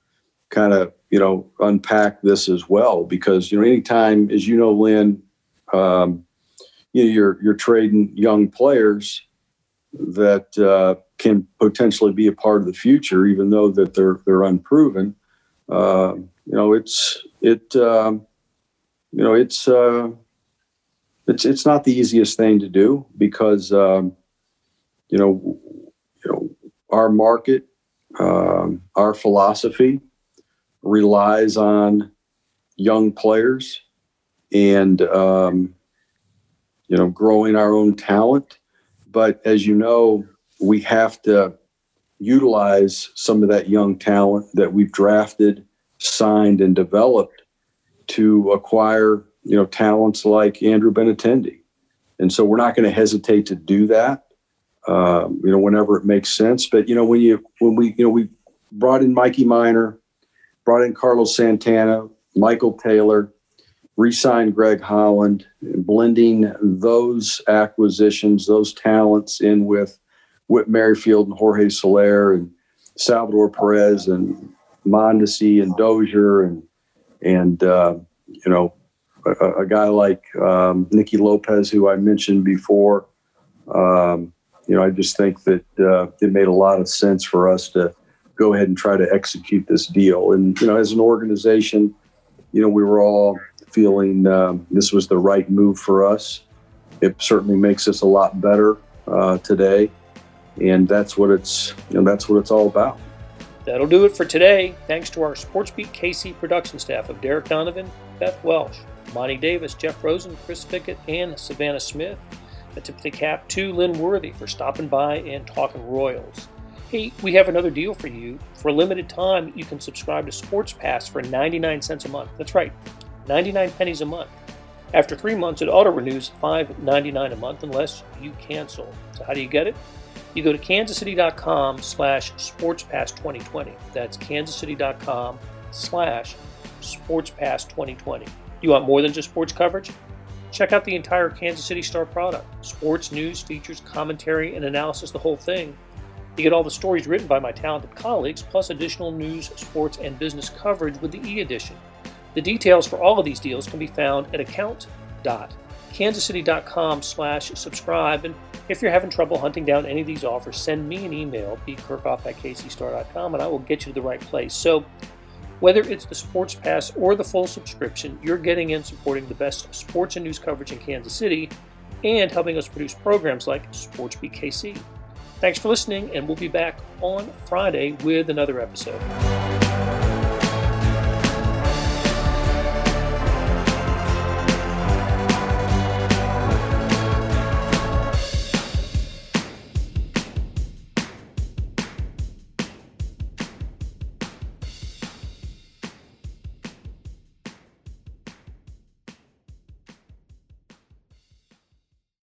kind 0.50 0.74
of 0.74 0.94
you 1.10 1.20
know 1.20 1.50
unpack 1.60 2.22
this 2.22 2.50
as 2.50 2.68
well 2.68 3.06
because 3.06 3.52
you 3.52 3.60
know, 3.60 3.66
anytime, 3.66 4.30
as 4.30 4.48
you 4.48 4.58
know, 4.58 4.72
Lynn, 4.72 5.24
um, 5.74 6.26
you 6.92 7.06
know, 7.06 7.10
you're 7.10 7.40
you're 7.42 7.54
trading 7.54 8.12
young 8.16 8.50
players 8.50 9.22
that 9.94 10.58
uh, 10.58 10.96
can 11.18 11.48
potentially 11.60 12.12
be 12.12 12.28
a 12.28 12.34
part 12.34 12.62
of 12.62 12.68
the 12.68 12.74
future, 12.74 13.26
even 13.26 13.50
though 13.50 13.70
that 13.70 13.94
they're 13.94 14.20
they're 14.26 14.44
unproven. 14.44 15.16
Uh, 15.70 16.16
you 16.16 16.56
know, 16.56 16.74
it's 16.74 17.24
it 17.42 17.76
um, 17.76 18.26
you 19.12 19.24
know 19.24 19.34
it's 19.34 19.68
uh, 19.68 20.10
it's 21.28 21.46
it's 21.46 21.66
not 21.66 21.84
the 21.84 21.94
easiest 21.94 22.38
thing 22.38 22.60
to 22.60 22.70
do 22.70 23.06
because 23.18 23.72
um, 23.72 24.16
you 25.10 25.18
know 25.18 25.60
you 26.24 26.32
know 26.32 26.50
our 26.90 27.10
market 27.10 27.66
um, 28.20 28.82
our 28.96 29.14
philosophy 29.14 30.02
relies 30.82 31.58
on 31.58 32.12
young 32.76 33.12
players 33.12 33.82
and 34.52 35.02
um, 35.02 35.76
you 36.88 36.98
know 36.98 37.08
growing 37.10 37.56
our 37.56 37.74
own 37.74 37.96
talent. 37.96 38.60
But 39.12 39.42
as 39.46 39.66
you 39.66 39.76
know 39.76 40.26
we 40.62 40.82
have 40.82 41.22
to 41.24 41.54
utilize 42.20 43.10
some 43.16 43.44
of 43.44 43.50
that 43.50 43.70
young 43.70 43.98
talent 43.98 44.46
that 44.54 44.74
we've 44.74 44.92
drafted 44.92 45.66
signed 46.00 46.62
and 46.62 46.76
developed 46.76 47.44
to 48.08 48.52
acquire 48.52 49.24
you 49.44 49.56
know 49.56 49.66
talents 49.66 50.26
like 50.26 50.64
Andrew 50.64 50.92
Benintendi, 50.92 51.60
and 52.20 52.32
so 52.34 52.44
we're 52.44 52.58
not 52.58 52.76
going 52.76 52.88
to 52.88 52.96
hesitate 52.96 53.46
to 53.48 53.56
do 53.56 53.88
that. 53.88 54.26
Um, 54.88 55.42
you 55.44 55.52
know, 55.52 55.60
whenever 55.60 55.98
it 55.98 56.06
makes 56.06 56.30
sense. 56.30 56.66
But 56.68 56.88
you 56.88 56.96
know, 56.96 57.06
when 57.06 57.22
you 57.22 57.44
when 57.60 57.76
we 57.76 57.94
you 57.98 58.04
know 58.04 58.10
we 58.10 58.30
brought 58.72 59.02
in 59.02 59.14
Mikey 59.14 59.46
Minor, 59.46 60.00
brought 60.66 60.84
in 60.84 60.94
Carlos 60.94 61.36
Santana, 61.36 62.08
Michael 62.36 62.74
Taylor, 62.74 63.32
re-signed 63.98 64.56
Greg 64.56 64.82
Holland, 64.82 65.46
and 65.62 65.86
blending 65.86 66.54
those 66.62 67.42
acquisitions, 67.48 68.48
those 68.48 68.74
talents 68.74 69.42
in 69.42 69.66
with 69.66 70.00
Whit 70.48 70.68
Merrifield 70.68 71.28
and 71.28 71.38
Jorge 71.38 71.70
Soler 71.70 72.34
and 72.34 72.50
Salvador 72.98 73.50
Perez 73.50 74.08
and 74.08 74.54
Mondesi 74.90 75.62
and 75.62 75.76
Dozier 75.78 76.42
and 76.42 76.64
and 77.22 77.64
uh, 77.64 77.96
you 78.28 78.52
know 78.52 78.74
a, 79.26 79.62
a 79.62 79.66
guy 79.66 79.88
like 79.88 80.24
um, 80.36 80.88
Nicky 80.92 81.18
Lopez, 81.18 81.70
who 81.70 81.90
I 81.90 81.96
mentioned 81.96 82.44
before. 82.44 83.06
Um, 83.74 84.34
you 84.68 84.76
know, 84.76 84.84
I 84.84 84.92
just 84.92 85.18
think 85.18 85.44
that 85.44 85.66
uh, 85.80 86.08
it 86.22 86.32
made 86.32 86.48
a 86.48 86.54
lot 86.54 86.80
of 86.80 86.88
sense 86.88 87.24
for 87.24 87.50
us 87.50 87.70
to 87.70 87.94
go 88.36 88.54
ahead 88.54 88.68
and 88.68 88.78
try 88.78 88.98
to 88.98 89.08
execute 89.12 89.68
this 89.68 89.88
deal. 89.88 90.32
And 90.32 90.60
you 90.62 90.68
know, 90.68 90.78
as 90.78 90.92
an 90.92 91.00
organization, 91.00 91.94
you 92.52 92.62
know, 92.62 92.70
we 92.70 92.84
were 92.84 93.02
all 93.02 93.40
feeling 93.68 94.28
um, 94.28 94.66
this 94.72 94.92
was 94.92 95.08
the 95.08 95.18
right 95.18 95.50
move 95.50 95.80
for 95.80 96.06
us. 96.06 96.42
It 97.02 97.16
certainly 97.20 97.56
makes 97.56 97.88
us 97.88 98.02
a 98.02 98.06
lot 98.06 98.42
better 98.42 98.78
uh, 99.08 99.38
today, 99.40 99.92
and 100.62 100.88
that's 100.88 101.18
what 101.18 101.30
it's 101.30 101.74
you 101.90 101.98
know 101.98 102.04
that's 102.04 102.30
what 102.30 102.38
it's 102.38 102.52
all 102.52 102.68
about. 102.68 103.00
That'll 103.70 103.86
do 103.86 104.04
it 104.06 104.18
for 104.18 104.26
today. 104.26 104.74
Thanks 104.88 105.12
to 105.12 105.22
our 105.22 105.36
SportsBeat 105.36 105.90
KC 105.90 106.36
production 106.40 106.80
staff 106.80 107.08
of 107.08 107.22
Derek 107.22 107.46
Donovan, 107.46 107.88
Beth 108.20 108.44
Welsh, 108.44 108.80
Monty 109.14 109.38
Davis, 109.38 109.76
Jeff 109.76 110.04
Rosen, 110.04 110.36
Chris 110.44 110.66
Fickett, 110.66 110.98
and 111.08 111.38
Savannah 111.38 111.80
Smith. 111.80 112.18
A 112.76 112.82
tip 112.82 112.96
of 112.98 113.04
the 113.04 113.12
cap 113.12 113.48
to 113.50 113.72
Lynn 113.72 114.00
Worthy 114.00 114.32
for 114.32 114.48
stopping 114.48 114.88
by 114.88 115.18
and 115.18 115.46
talking 115.46 115.88
Royals. 115.88 116.48
Hey, 116.90 117.14
we 117.22 117.36
have 117.36 117.48
another 117.48 117.70
deal 117.70 117.94
for 117.94 118.08
you. 118.08 118.40
For 118.56 118.70
a 118.70 118.74
limited 118.74 119.08
time, 119.08 119.54
you 119.56 119.66
can 119.66 119.80
subscribe 119.80 120.26
to 120.26 120.32
Sports 120.32 120.74
Pass 120.74 121.08
for 121.08 121.22
99 121.22 121.84
cents 121.84 122.06
a 122.06 122.10
month. 122.10 122.32
That's 122.40 122.56
right, 122.56 122.74
99 123.28 123.70
pennies 123.74 124.02
a 124.02 124.06
month. 124.08 124.32
After 124.96 125.16
three 125.16 125.36
months, 125.36 125.62
it 125.62 125.68
auto 125.68 125.92
renews 125.92 126.32
$5.99 126.42 127.34
a 127.34 127.36
month 127.36 127.62
unless 127.62 128.02
you 128.20 128.32
cancel. 128.40 128.92
So, 129.12 129.24
how 129.26 129.36
do 129.36 129.42
you 129.42 129.48
get 129.48 129.68
it? 129.68 129.76
You 130.40 130.46
go 130.46 130.54
to 130.54 130.58
kansascity.com 130.58 131.82
slash 131.82 132.32
sportspass2020. 132.34 133.74
That's 133.94 134.18
kansascity.com 134.18 135.40
slash 135.72 136.36
sportspass2020. 136.82 138.28
You 138.62 138.70
want 138.70 138.86
more 138.86 139.02
than 139.02 139.12
just 139.14 139.30
sports 139.30 139.54
coverage? 139.54 139.92
Check 140.52 140.74
out 140.74 140.84
the 140.84 140.96
entire 140.96 141.30
Kansas 141.30 141.64
City 141.64 141.84
Star 141.84 142.06
product 142.06 142.66
sports, 142.66 143.12
news, 143.12 143.42
features, 143.42 143.82
commentary, 143.82 144.56
and 144.56 144.66
analysis, 144.66 145.12
the 145.12 145.20
whole 145.20 145.38
thing. 145.38 145.78
You 146.38 146.44
get 146.44 146.54
all 146.54 146.64
the 146.64 146.72
stories 146.72 147.06
written 147.06 147.28
by 147.28 147.38
my 147.40 147.52
talented 147.52 147.94
colleagues, 147.96 148.42
plus 148.42 148.70
additional 148.70 149.12
news, 149.12 149.52
sports, 149.58 149.98
and 149.98 150.18
business 150.18 150.50
coverage 150.50 150.98
with 151.02 151.12
the 151.12 151.22
e 151.28 151.42
edition. 151.42 151.76
The 152.34 152.42
details 152.42 152.88
for 152.88 152.98
all 152.98 153.20
of 153.20 153.26
these 153.26 153.42
deals 153.42 153.68
can 153.68 153.78
be 153.78 153.88
found 153.88 154.34
at 154.34 154.40
account.kansascity.com 154.40 157.02
slash 157.02 157.52
subscribe. 157.56 158.24
And 158.26 158.36
if 158.70 158.82
you're 158.82 158.92
having 158.92 159.10
trouble 159.10 159.38
hunting 159.38 159.66
down 159.66 159.86
any 159.86 160.02
of 160.02 160.08
these 160.08 160.24
offers, 160.24 160.58
send 160.58 160.88
me 160.88 161.06
an 161.06 161.14
email, 161.14 161.58
bkerkhoff 161.68 162.26
at 162.26 162.38
kcstar.com, 162.38 163.34
and 163.34 163.44
I 163.44 163.48
will 163.48 163.60
get 163.60 163.82
you 163.82 163.92
to 163.92 163.94
the 163.94 164.02
right 164.02 164.22
place. 164.22 164.54
So 164.54 164.86
whether 165.60 165.82
it's 165.82 166.06
the 166.06 166.16
Sports 166.16 166.56
Pass 166.56 166.92
or 166.96 167.16
the 167.16 167.24
full 167.24 167.48
subscription, 167.48 168.18
you're 168.24 168.38
getting 168.38 168.70
in 168.70 168.84
supporting 168.84 169.28
the 169.28 169.34
best 169.34 169.74
sports 169.74 170.16
and 170.16 170.24
news 170.24 170.40
coverage 170.40 170.72
in 170.72 170.78
Kansas 170.78 171.14
City 171.14 171.50
and 172.04 172.32
helping 172.32 172.58
us 172.58 172.68
produce 172.68 172.94
programs 172.94 173.48
like 173.48 173.70
SportsBeat 173.72 174.34
KC. 174.34 174.80
Thanks 175.42 175.60
for 175.60 175.70
listening, 175.70 176.12
and 176.16 176.28
we'll 176.28 176.38
be 176.38 176.48
back 176.48 176.80
on 177.02 177.30
Friday 177.46 177.94
with 178.04 178.30
another 178.30 178.62
episode. 178.62 179.59